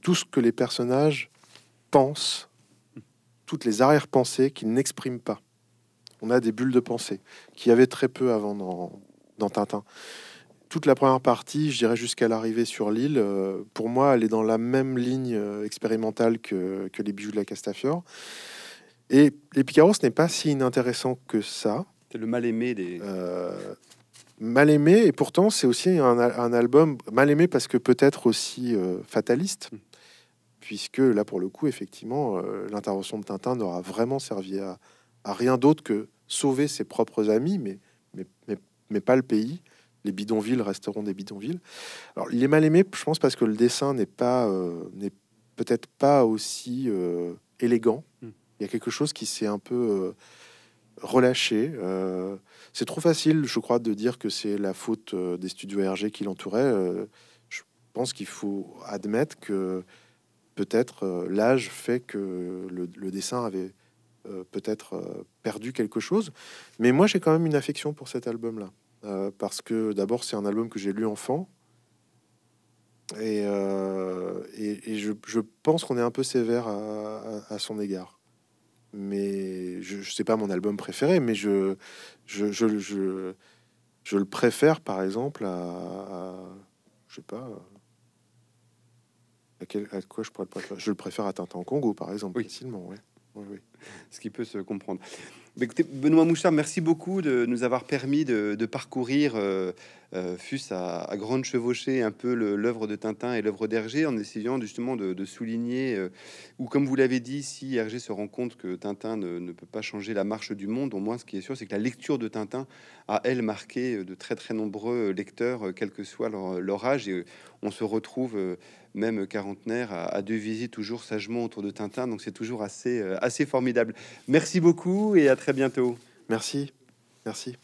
tout 0.00 0.14
ce 0.14 0.24
que 0.24 0.40
les 0.40 0.52
personnages 0.52 1.30
pensent 1.90 2.48
toutes 3.46 3.64
les 3.64 3.80
arrière-pensées 3.80 4.50
qu'il 4.50 4.72
n'exprime 4.72 5.20
pas. 5.20 5.40
On 6.22 6.30
a 6.30 6.40
des 6.40 6.52
bulles 6.52 6.72
de 6.72 6.80
pensée 6.80 7.20
qui 7.54 7.70
avait 7.70 7.86
très 7.86 8.08
peu 8.08 8.32
avant 8.32 8.54
dans, 9.38 9.50
Tintin. 9.50 9.84
Toute 10.68 10.86
la 10.86 10.94
première 10.94 11.20
partie, 11.20 11.70
je 11.70 11.78
dirais 11.78 11.96
jusqu'à 11.96 12.26
l'arrivée 12.26 12.64
sur 12.64 12.90
l'île, 12.90 13.18
euh, 13.18 13.62
pour 13.72 13.88
moi, 13.88 14.14
elle 14.14 14.24
est 14.24 14.28
dans 14.28 14.42
la 14.42 14.58
même 14.58 14.98
ligne 14.98 15.34
euh, 15.34 15.64
expérimentale 15.64 16.38
que, 16.40 16.90
les 16.98 17.12
bijoux 17.12 17.30
de 17.30 17.36
la 17.36 17.44
Castafiore. 17.44 18.02
Et 19.10 19.32
les 19.54 19.62
Picaros 19.62 19.92
n'est 20.02 20.10
pas 20.10 20.28
si 20.28 20.50
inintéressant 20.50 21.18
que 21.28 21.40
ça. 21.40 21.84
C'est 22.10 22.18
le 22.18 22.26
mal 22.26 22.44
aimé 22.44 22.74
des. 22.74 22.98
Euh, 23.02 23.74
mal 24.40 24.68
aimé, 24.68 25.04
et 25.04 25.12
pourtant 25.12 25.48
c'est 25.48 25.68
aussi 25.68 25.90
un, 25.90 26.18
album 26.52 26.98
mal 27.12 27.30
aimé 27.30 27.46
parce 27.46 27.68
que 27.68 27.78
peut-être 27.78 28.26
aussi 28.26 28.74
fataliste. 29.06 29.70
Puisque 30.66 30.98
là, 30.98 31.24
pour 31.24 31.38
le 31.38 31.48
coup, 31.48 31.68
effectivement, 31.68 32.38
euh, 32.38 32.66
l'intervention 32.72 33.20
de 33.20 33.24
Tintin 33.24 33.54
n'aura 33.54 33.82
vraiment 33.82 34.18
servi 34.18 34.58
à, 34.58 34.80
rien 35.24 35.58
d'autre 35.58 35.84
que 35.84 36.08
sauver 36.26 36.66
ses 36.66 36.82
propres 36.82 37.30
amis, 37.30 37.56
mais, 37.56 37.78
mais, 38.14 38.56
mais, 38.90 39.00
pas 39.00 39.14
le 39.14 39.22
pays. 39.22 39.62
Les 40.02 40.10
bidonvilles 40.10 40.60
resteront 40.60 41.04
des 41.04 41.14
bidonvilles. 41.14 41.60
Alors, 42.16 42.32
il 42.32 42.42
est 42.42 42.48
mal 42.48 42.64
aimé, 42.64 42.84
je 42.92 43.04
pense, 43.04 43.20
parce 43.20 43.36
que 43.36 43.44
le 43.44 43.54
dessin 43.54 43.94
n'est 43.94 44.06
pas, 44.06 44.48
euh, 44.48 44.90
n'est 44.94 45.12
peut-être 45.54 45.86
pas 45.86 46.24
aussi 46.24 46.86
euh, 46.88 47.34
élégant. 47.60 48.02
Hmm. 48.22 48.30
Il 48.58 48.64
y 48.64 48.66
a 48.66 48.68
quelque 48.68 48.90
chose 48.90 49.12
qui 49.12 49.24
s'est 49.24 49.46
un 49.46 49.60
peu 49.60 50.14
relâché. 51.00 51.72
c'est 52.72 52.86
trop 52.86 53.00
facile, 53.00 53.44
je 53.44 53.60
crois, 53.60 53.78
de 53.78 53.94
dire 53.94 54.18
que 54.18 54.30
c'est 54.30 54.58
la 54.58 54.74
faute 54.74 55.14
des 55.14 55.48
studios 55.48 55.88
RG 55.88 56.10
qui 56.10 56.24
l'entouraient. 56.24 57.06
je 57.50 57.62
pense 57.92 58.12
qu'il 58.12 58.26
faut 58.26 58.74
admettre 58.84 59.38
que 59.38 59.84
peut-être 60.56 61.04
euh, 61.04 61.28
l'âge 61.30 61.70
fait 61.70 62.00
que 62.00 62.66
le, 62.68 63.10
dessin 63.12 63.44
avait 63.44 63.72
euh, 64.26 64.42
peut-être 64.50 64.94
euh, 64.94 65.24
perdu 65.44 65.72
quelque 65.72 66.00
chose. 66.00 66.32
Mais 66.80 66.90
moi, 66.90 67.06
j'ai 67.06 67.20
quand 67.20 67.30
même 67.30 67.46
une 67.46 67.54
affection 67.54 67.92
pour 67.92 68.08
cet 68.08 68.26
album-là. 68.26 68.72
parce 69.38 69.62
que 69.62 69.92
d'abord, 69.92 70.24
c'est 70.24 70.34
un 70.34 70.44
album 70.44 70.68
que 70.68 70.80
j'ai 70.80 70.92
lu 70.92 71.06
enfant. 71.06 71.48
Et, 73.20 73.44
je, 73.44 75.40
pense 75.62 75.84
qu'on 75.84 75.96
est 75.96 76.02
un 76.02 76.10
peu 76.10 76.24
sévère 76.24 76.66
à, 76.66 77.58
son 77.60 77.78
égard. 77.78 78.18
Mais 78.92 79.80
je, 79.82 79.98
ne 79.98 80.02
sais 80.02 80.24
pas 80.24 80.36
mon 80.36 80.50
album 80.50 80.76
préféré, 80.76 81.20
mais 81.20 81.34
je, 81.34 81.76
le 84.12 84.24
préfère 84.24 84.80
par 84.80 85.02
exemple 85.02 85.44
à, 85.44 85.50
à 85.50 86.34
je 87.08 87.16
sais 87.16 87.22
pas, 87.22 87.48
à, 89.60 90.02
quoi 90.02 90.24
je 90.24 90.30
pourrais 90.30 90.46
pas 90.46 90.60
Je 90.76 90.90
le 90.90 90.94
préfère 90.94 91.26
à 91.26 91.32
Tintin 91.32 91.58
en 91.58 91.64
Congo, 91.64 91.94
par 91.94 92.12
exemple, 92.12 92.38
oui. 92.38 92.44
facilement. 92.44 92.86
Ouais. 92.86 92.96
Oui, 93.36 93.58
Ce 94.10 94.18
qui 94.18 94.30
peut 94.30 94.44
se 94.44 94.56
comprendre. 94.56 94.98
écoutez, 95.60 95.82
Benoît 95.82 96.24
Mouchard, 96.24 96.52
merci 96.52 96.80
beaucoup 96.80 97.20
de 97.20 97.44
nous 97.44 97.64
avoir 97.64 97.84
permis 97.84 98.24
de, 98.24 98.64
parcourir, 98.64 99.32
euh, 99.34 99.72
euh, 100.14 100.38
fût 100.38 100.58
à, 100.70 101.06
grande 101.16 101.44
chevauchée, 101.44 102.00
un 102.00 102.12
peu 102.12 102.32
l'œuvre 102.32 102.86
de 102.86 102.96
Tintin 102.96 103.34
et 103.34 103.42
l'œuvre 103.42 103.66
d'Hergé, 103.66 104.06
en 104.06 104.16
essayant 104.16 104.58
justement 104.58 104.96
de, 104.96 105.24
souligner, 105.26 105.96
euh, 105.96 106.08
ou 106.58 106.64
comme 106.64 106.86
vous 106.86 106.96
l'avez 106.96 107.20
dit, 107.20 107.42
si 107.42 107.76
Hergé 107.76 107.98
se 107.98 108.10
rend 108.10 108.26
compte 108.26 108.56
que 108.56 108.74
Tintin 108.74 109.18
ne, 109.18 109.52
peut 109.52 109.66
pas 109.66 109.82
changer 109.82 110.14
la 110.14 110.24
marche 110.24 110.52
du 110.52 110.66
monde, 110.66 110.94
au 110.94 110.98
moins 110.98 111.18
ce 111.18 111.26
qui 111.26 111.36
est 111.36 111.42
sûr, 111.42 111.58
c'est 111.58 111.66
que 111.66 111.72
la 111.72 111.78
lecture 111.78 112.18
de 112.18 112.28
Tintin 112.28 112.66
a, 113.06 113.20
elle, 113.24 113.42
marqué 113.42 114.02
de 114.02 114.14
très 114.14 114.34
très 114.34 114.54
nombreux 114.54 115.10
lecteurs, 115.10 115.74
quel 115.74 115.90
que 115.90 116.04
soit 116.04 116.30
leur, 116.30 116.58
leur 116.58 116.86
âge, 116.86 117.06
et 117.06 117.26
on 117.60 117.70
se 117.70 117.84
retrouve 117.84 118.38
même 118.96 119.26
quarantenaire, 119.26 119.92
à, 119.92 120.22
deux 120.22 120.34
visites 120.34 120.72
toujours 120.72 121.04
sagement 121.04 121.44
autour 121.44 121.62
de 121.62 121.70
Tintin. 121.70 122.08
Donc 122.08 122.22
c'est 122.22 122.32
toujours 122.32 122.62
assez, 122.62 123.00
euh, 123.00 123.16
assez 123.22 123.46
formidable. 123.46 123.94
Merci 124.26 124.60
beaucoup 124.60 125.14
et 125.16 125.28
à 125.28 125.36
très 125.36 125.52
bientôt. 125.52 125.96
Merci. 126.28 126.72
Merci. 127.24 127.56